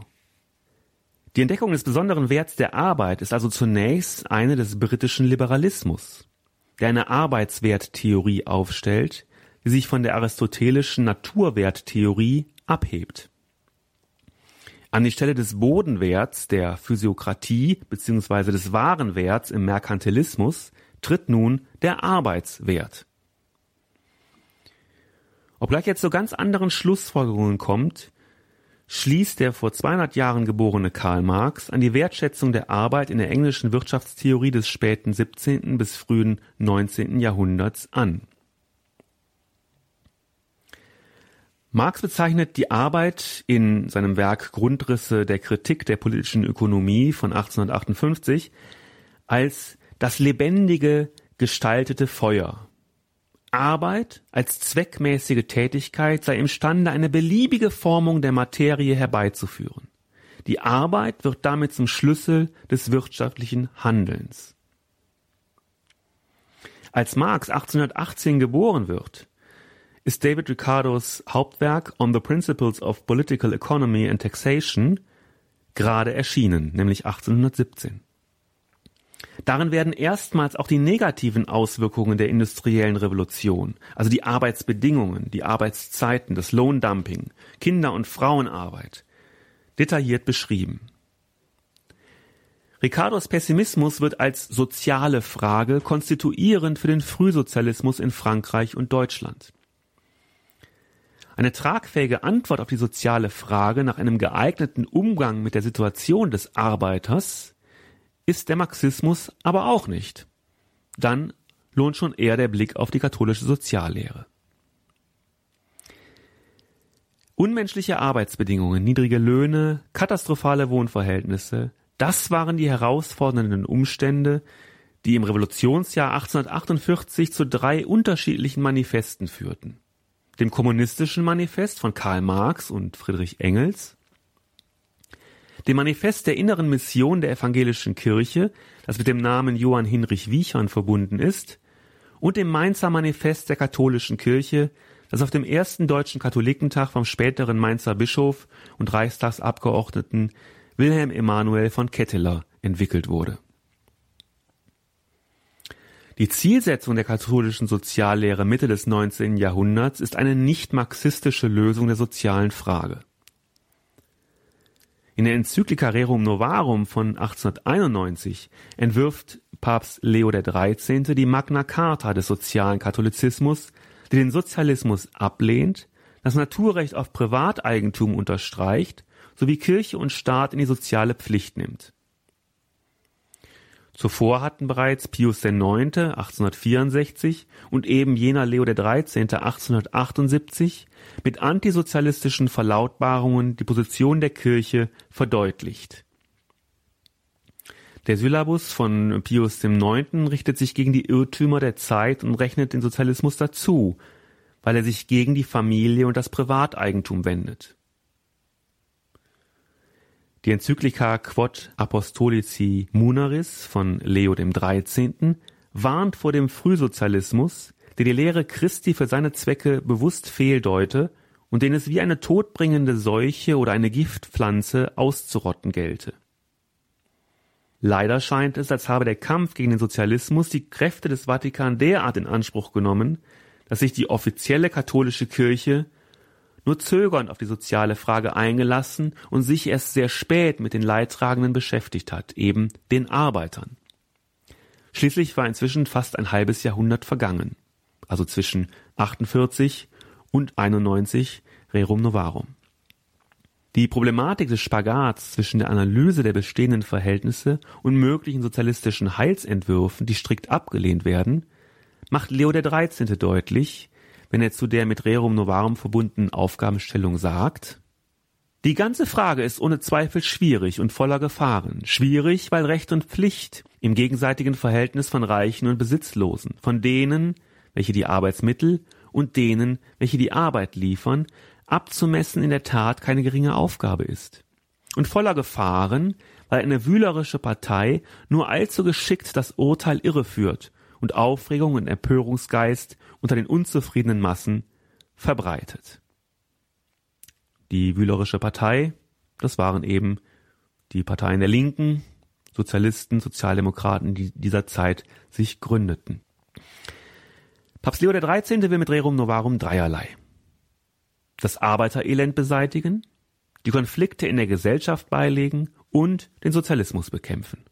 Die 1.35 1.41
Entdeckung 1.41 1.71
des 1.71 1.83
besonderen 1.83 2.29
Werts 2.29 2.55
der 2.55 2.73
Arbeit 2.73 3.21
ist 3.21 3.31
also 3.31 3.49
zunächst 3.49 4.31
eine 4.31 4.55
des 4.55 4.79
britischen 4.79 5.27
Liberalismus, 5.27 6.27
der 6.79 6.89
eine 6.89 7.09
Arbeitswerttheorie 7.09 8.47
aufstellt, 8.47 9.27
sich 9.69 9.87
von 9.87 10.03
der 10.03 10.15
aristotelischen 10.15 11.03
Naturwerttheorie 11.03 12.47
abhebt. 12.65 13.29
An 14.91 15.03
die 15.03 15.11
Stelle 15.11 15.35
des 15.35 15.59
Bodenwerts 15.59 16.47
der 16.47 16.77
Physiokratie 16.77 17.81
bzw. 17.89 18.51
des 18.51 18.71
Warenwerts 18.71 19.51
im 19.51 19.65
Merkantilismus 19.65 20.71
tritt 21.01 21.29
nun 21.29 21.67
der 21.81 22.03
Arbeitswert. 22.03 23.05
Obgleich 25.59 25.85
jetzt 25.85 26.01
zu 26.01 26.09
ganz 26.09 26.33
anderen 26.33 26.69
Schlussfolgerungen 26.69 27.57
kommt, 27.57 28.11
schließt 28.87 29.39
der 29.39 29.53
vor 29.53 29.73
200 29.73 30.15
Jahren 30.15 30.45
geborene 30.45 30.91
Karl 30.91 31.21
Marx 31.21 31.69
an 31.69 31.81
die 31.81 31.93
Wertschätzung 31.93 32.53
der 32.53 32.69
Arbeit 32.69 33.09
in 33.09 33.17
der 33.17 33.29
englischen 33.29 33.73
Wirtschaftstheorie 33.73 34.51
des 34.51 34.67
späten 34.67 35.13
17. 35.13 35.77
bis 35.77 35.95
frühen 35.95 36.39
19. 36.59 37.19
Jahrhunderts 37.19 37.89
an. 37.91 38.21
Marx 41.71 42.01
bezeichnet 42.01 42.57
die 42.57 42.71
Arbeit 42.71 43.43
in 43.45 43.89
seinem 43.89 44.17
Werk 44.17 44.51
Grundrisse 44.51 45.25
der 45.25 45.39
Kritik 45.39 45.85
der 45.85 45.97
politischen 45.97 46.43
Ökonomie 46.43 47.11
von 47.11 47.33
1858 47.33 48.51
als 49.27 49.77
das 49.99 50.19
lebendige, 50.19 51.11
gestaltete 51.37 52.07
Feuer. 52.07 52.67
Arbeit 53.51 54.23
als 54.31 54.59
zweckmäßige 54.59 55.45
Tätigkeit 55.47 56.23
sei 56.23 56.37
imstande, 56.37 56.91
eine 56.91 57.09
beliebige 57.09 57.71
Formung 57.71 58.21
der 58.21 58.31
Materie 58.31 58.95
herbeizuführen. 58.95 59.87
Die 60.47 60.59
Arbeit 60.59 61.23
wird 61.23 61.39
damit 61.43 61.73
zum 61.73 61.87
Schlüssel 61.87 62.49
des 62.71 62.91
wirtschaftlichen 62.91 63.69
Handelns. 63.75 64.55
Als 66.91 67.15
Marx 67.15 67.49
1818 67.49 68.39
geboren 68.39 68.87
wird, 68.87 69.27
ist 70.07 70.23
David 70.23 70.49
Ricardos 70.49 71.21
Hauptwerk 71.27 71.93
On 71.99 72.13
the 72.13 72.21
Principles 72.21 72.81
of 72.81 73.05
Political 73.05 73.51
Economy 73.51 74.07
and 74.07 74.21
Taxation 74.21 75.01
gerade 75.75 76.13
erschienen, 76.13 76.71
nämlich 76.73 77.05
1817. 77.05 77.99
Darin 79.43 79.71
werden 79.71 79.91
erstmals 79.91 80.55
auch 80.55 80.67
die 80.67 80.77
negativen 80.77 81.49
Auswirkungen 81.49 82.17
der 82.17 82.29
industriellen 82.29 82.95
Revolution, 82.95 83.75
also 83.97 84.09
die 84.09 84.23
Arbeitsbedingungen, 84.23 85.29
die 85.29 85.43
Arbeitszeiten, 85.43 86.35
das 86.35 86.53
Lohndumping, 86.53 87.31
Kinder- 87.59 87.91
und 87.91 88.07
Frauenarbeit, 88.07 89.03
detailliert 89.77 90.23
beschrieben. 90.23 90.79
Ricardos 92.81 93.27
Pessimismus 93.27 93.99
wird 93.99 94.21
als 94.21 94.47
soziale 94.47 95.21
Frage 95.21 95.81
konstituierend 95.81 96.79
für 96.79 96.87
den 96.87 97.01
Frühsozialismus 97.01 97.99
in 97.99 98.11
Frankreich 98.11 98.77
und 98.77 98.93
Deutschland. 98.93 99.51
Eine 101.37 101.51
tragfähige 101.51 102.23
Antwort 102.23 102.59
auf 102.59 102.67
die 102.67 102.77
soziale 102.77 103.29
Frage 103.29 103.83
nach 103.83 103.99
einem 103.99 104.17
geeigneten 104.17 104.85
Umgang 104.85 105.43
mit 105.43 105.53
der 105.53 105.61
Situation 105.61 106.31
des 106.31 106.55
Arbeiters 106.55 107.53
ist 108.25 108.49
der 108.49 108.55
Marxismus 108.55 109.31
aber 109.43 109.67
auch 109.67 109.87
nicht. 109.87 110.25
Dann 110.97 111.33
lohnt 111.73 111.95
schon 111.95 112.15
eher 112.15 112.37
der 112.37 112.47
Blick 112.47 112.75
auf 112.75 112.89
die 112.89 112.97
katholische 112.97 113.45
Soziallehre. 113.45 114.25
Unmenschliche 117.35 117.99
Arbeitsbedingungen, 117.99 118.83
niedrige 118.83 119.19
Löhne, 119.19 119.81
katastrophale 119.93 120.71
Wohnverhältnisse, 120.71 121.69
das 121.99 122.31
waren 122.31 122.57
die 122.57 122.67
herausfordernden 122.67 123.63
Umstände, 123.63 124.41
die 125.05 125.13
im 125.13 125.23
Revolutionsjahr 125.23 126.13
1848 126.13 127.31
zu 127.31 127.45
drei 127.45 127.85
unterschiedlichen 127.85 128.63
Manifesten 128.63 129.27
führten 129.27 129.79
dem 130.39 130.51
Kommunistischen 130.51 131.23
Manifest 131.23 131.79
von 131.79 131.93
Karl 131.93 132.21
Marx 132.21 132.69
und 132.71 132.97
Friedrich 132.97 133.39
Engels, 133.39 133.97
dem 135.67 135.77
Manifest 135.77 136.27
der 136.27 136.37
inneren 136.37 136.69
Mission 136.69 137.21
der 137.21 137.31
evangelischen 137.31 137.95
Kirche, 137.95 138.51
das 138.85 138.97
mit 138.97 139.07
dem 139.07 139.17
Namen 139.17 139.55
Johann 139.55 139.85
Hinrich 139.85 140.31
Wiechern 140.31 140.69
verbunden 140.69 141.19
ist, 141.19 141.59
und 142.19 142.37
dem 142.37 142.47
Mainzer 142.47 142.89
Manifest 142.89 143.49
der 143.49 143.55
katholischen 143.55 144.17
Kirche, 144.17 144.71
das 145.09 145.21
auf 145.21 145.29
dem 145.29 145.43
ersten 145.43 145.87
deutschen 145.87 146.19
Katholikentag 146.19 146.89
vom 146.89 147.05
späteren 147.05 147.57
Mainzer 147.57 147.95
Bischof 147.95 148.47
und 148.77 148.91
Reichstagsabgeordneten 148.93 150.31
Wilhelm 150.77 151.11
Emanuel 151.11 151.69
von 151.69 151.91
Ketteler 151.91 152.45
entwickelt 152.61 153.07
wurde. 153.07 153.39
Die 156.17 156.29
Zielsetzung 156.29 156.95
der 156.95 157.03
katholischen 157.03 157.67
Soziallehre 157.67 158.43
Mitte 158.43 158.67
des 158.67 158.87
19. 158.87 159.37
Jahrhunderts 159.37 159.99
ist 159.99 160.15
eine 160.15 160.33
nicht 160.33 160.73
marxistische 160.73 161.47
Lösung 161.47 161.85
der 161.85 161.95
sozialen 161.95 162.49
Frage. 162.49 163.01
In 165.15 165.25
der 165.25 165.35
Enzyklika 165.35 165.89
Rerum 165.89 166.23
Novarum 166.23 166.87
von 166.87 167.19
1891 167.19 168.49
entwirft 168.77 169.41
Papst 169.61 169.99
Leo 170.01 170.31
XIII. 170.31 171.13
die 171.13 171.25
Magna 171.27 171.63
Carta 171.63 172.15
des 172.15 172.25
sozialen 172.25 172.79
Katholizismus, 172.79 173.71
die 174.11 174.15
den 174.15 174.31
Sozialismus 174.31 175.09
ablehnt, 175.13 175.87
das 176.23 176.33
Naturrecht 176.33 176.95
auf 176.95 177.13
Privateigentum 177.13 178.15
unterstreicht 178.15 179.05
sowie 179.35 179.57
Kirche 179.57 179.99
und 179.99 180.11
Staat 180.11 180.53
in 180.53 180.59
die 180.59 180.65
soziale 180.65 181.13
Pflicht 181.13 181.57
nimmt. 181.57 181.93
Zuvor 183.97 184.41
hatten 184.41 184.67
bereits 184.67 185.07
Pius 185.07 185.43
IX. 185.43 185.57
1864 185.57 187.47
und 187.71 187.87
eben 187.87 188.15
jener 188.15 188.45
Leo 188.45 188.63
XIII. 188.63 189.23
1878 189.23 190.85
mit 191.23 191.41
antisozialistischen 191.41 192.47
Verlautbarungen 192.47 193.55
die 193.55 193.63
Position 193.63 194.21
der 194.21 194.29
Kirche 194.29 194.91
verdeutlicht. 195.09 196.05
Der 198.05 198.17
Syllabus 198.17 198.71
von 198.71 199.23
Pius 199.23 199.63
IX. 199.63 200.29
richtet 200.29 200.59
sich 200.59 200.75
gegen 200.75 200.93
die 200.93 201.09
Irrtümer 201.09 201.59
der 201.59 201.75
Zeit 201.75 202.23
und 202.23 202.35
rechnet 202.35 202.73
den 202.73 202.81
Sozialismus 202.83 203.35
dazu, 203.35 203.97
weil 204.61 204.75
er 204.75 204.83
sich 204.83 205.07
gegen 205.07 205.33
die 205.33 205.43
Familie 205.43 206.05
und 206.05 206.17
das 206.17 206.29
Privateigentum 206.29 207.25
wendet. 207.25 207.76
Die 210.45 210.51
Enzyklika 210.51 211.17
Quod 211.17 211.71
Apostolici 211.77 212.87
Munaris 212.91 213.65
von 213.65 213.99
Leo 213.99 214.35
XIII. 214.35 215.35
warnt 215.73 216.15
vor 216.15 216.31
dem 216.31 216.47
Frühsozialismus, 216.47 217.73
der 217.97 218.05
die 218.05 218.11
Lehre 218.11 218.45
Christi 218.45 218.93
für 218.93 219.07
seine 219.07 219.31
Zwecke 219.31 219.81
bewusst 219.81 220.29
fehldeute 220.29 221.11
und 221.49 221.63
den 221.63 221.73
es 221.73 221.89
wie 221.89 222.01
eine 222.01 222.19
todbringende 222.19 222.95
Seuche 222.97 223.57
oder 223.57 223.71
eine 223.71 223.89
Giftpflanze 223.89 224.97
auszurotten 224.97 225.71
gelte. 225.71 226.13
Leider 227.79 228.19
scheint 228.19 228.57
es, 228.57 228.71
als 228.71 228.89
habe 228.89 229.05
der 229.05 229.15
Kampf 229.15 229.53
gegen 229.53 229.71
den 229.71 229.79
Sozialismus 229.79 230.49
die 230.49 230.69
Kräfte 230.69 231.09
des 231.09 231.25
Vatikan 231.25 231.77
derart 231.77 232.17
in 232.17 232.27
Anspruch 232.27 232.71
genommen, 232.73 233.19
dass 233.67 233.79
sich 233.79 233.93
die 233.93 234.09
offizielle 234.09 234.69
katholische 234.69 235.25
Kirche 235.25 235.85
nur 236.67 236.77
zögernd 236.77 237.31
auf 237.31 237.37
die 237.37 237.45
soziale 237.45 237.95
Frage 237.95 238.35
eingelassen 238.35 239.15
und 239.29 239.41
sich 239.41 239.67
erst 239.67 239.93
sehr 239.93 240.09
spät 240.09 240.59
mit 240.59 240.73
den 240.73 240.81
Leidtragenden 240.81 241.53
beschäftigt 241.53 242.11
hat, 242.11 242.33
eben 242.33 242.67
den 242.91 243.09
Arbeitern. 243.09 243.77
Schließlich 244.91 245.37
war 245.37 245.47
inzwischen 245.47 245.85
fast 245.85 246.19
ein 246.19 246.31
halbes 246.31 246.63
Jahrhundert 246.63 247.05
vergangen, 247.05 247.55
also 248.07 248.25
zwischen 248.25 248.67
48 248.97 249.87
und 250.31 250.57
91 250.57 251.41
Rerum 251.73 252.01
Novarum. 252.01 252.47
Die 253.75 253.87
Problematik 253.87 254.49
des 254.49 254.59
Spagats 254.59 255.31
zwischen 255.31 255.59
der 255.59 255.69
Analyse 255.69 256.21
der 256.21 256.33
bestehenden 256.33 256.81
Verhältnisse 256.81 257.59
und 257.81 257.95
möglichen 257.95 258.41
sozialistischen 258.41 259.17
Heilsentwürfen, 259.17 260.05
die 260.05 260.15
strikt 260.15 260.49
abgelehnt 260.49 261.05
werden, 261.05 261.45
macht 262.09 262.29
Leo 262.29 262.51
XIII. 262.51 263.17
deutlich, 263.17 263.89
wenn 264.29 264.41
er 264.41 264.51
zu 264.51 264.67
der 264.67 264.85
mit 264.85 265.05
Rerum 265.05 265.35
Novarum 265.35 265.75
verbundenen 265.75 266.31
Aufgabenstellung 266.31 267.17
sagt, 267.17 267.81
die 268.65 268.73
ganze 268.73 269.05
Frage 269.05 269.43
ist 269.43 269.61
ohne 269.61 269.79
Zweifel 269.79 270.21
schwierig 270.21 270.79
und 270.79 270.91
voller 270.91 271.19
Gefahren. 271.19 271.81
Schwierig, 271.85 272.51
weil 272.51 272.65
Recht 272.65 272.91
und 272.91 273.05
Pflicht 273.05 273.63
im 273.79 273.95
gegenseitigen 273.95 274.55
Verhältnis 274.55 275.09
von 275.09 275.23
Reichen 275.23 275.67
und 275.67 275.77
Besitzlosen, 275.77 276.55
von 276.61 276.81
denen, 276.81 277.35
welche 277.73 277.93
die 277.93 278.05
Arbeitsmittel 278.05 278.83
und 279.11 279.35
denen, 279.35 279.79
welche 279.99 280.17
die 280.17 280.31
Arbeit 280.31 280.75
liefern, 280.75 281.27
abzumessen 281.65 282.43
in 282.43 282.49
der 282.49 282.63
Tat 282.63 283.01
keine 283.01 283.23
geringe 283.23 283.55
Aufgabe 283.55 284.03
ist. 284.03 284.43
Und 284.95 285.07
voller 285.07 285.35
Gefahren, 285.35 286.15
weil 286.49 286.61
eine 286.61 286.85
wühlerische 286.85 287.39
Partei 287.39 288.01
nur 288.27 288.49
allzu 288.49 288.83
geschickt 288.83 289.37
das 289.37 289.51
Urteil 289.51 289.99
irreführt 289.99 290.71
und 291.01 291.15
Aufregung 291.15 291.73
und 291.73 291.87
Empörungsgeist 291.87 292.97
unter 293.21 293.35
den 293.35 293.45
unzufriedenen 293.45 294.19
Massen 294.19 294.63
verbreitet. 295.15 296.01
Die 297.71 297.97
Wühlerische 297.97 298.39
Partei, 298.39 298.93
das 299.37 299.57
waren 299.57 299.83
eben 299.83 300.19
die 300.93 301.03
Parteien 301.03 301.39
der 301.39 301.49
Linken, 301.49 302.03
Sozialisten, 302.55 303.19
Sozialdemokraten, 303.19 304.15
die 304.15 304.31
dieser 304.33 304.65
Zeit 304.65 305.03
sich 305.29 305.59
gründeten. 305.59 306.21
Papst 307.81 308.01
Leo 308.01 308.11
XIII. 308.11 308.69
will 308.69 308.79
mit 308.79 308.89
Rerum 308.89 309.15
Novarum 309.15 309.59
dreierlei. 309.59 310.09
Das 311.37 311.57
Arbeiterelend 311.57 312.33
beseitigen, 312.33 313.03
die 313.65 313.71
Konflikte 313.71 314.27
in 314.27 314.37
der 314.37 314.47
Gesellschaft 314.47 315.09
beilegen 315.09 315.69
und 315.91 316.31
den 316.43 316.51
Sozialismus 316.51 317.11
bekämpfen. 317.11 317.63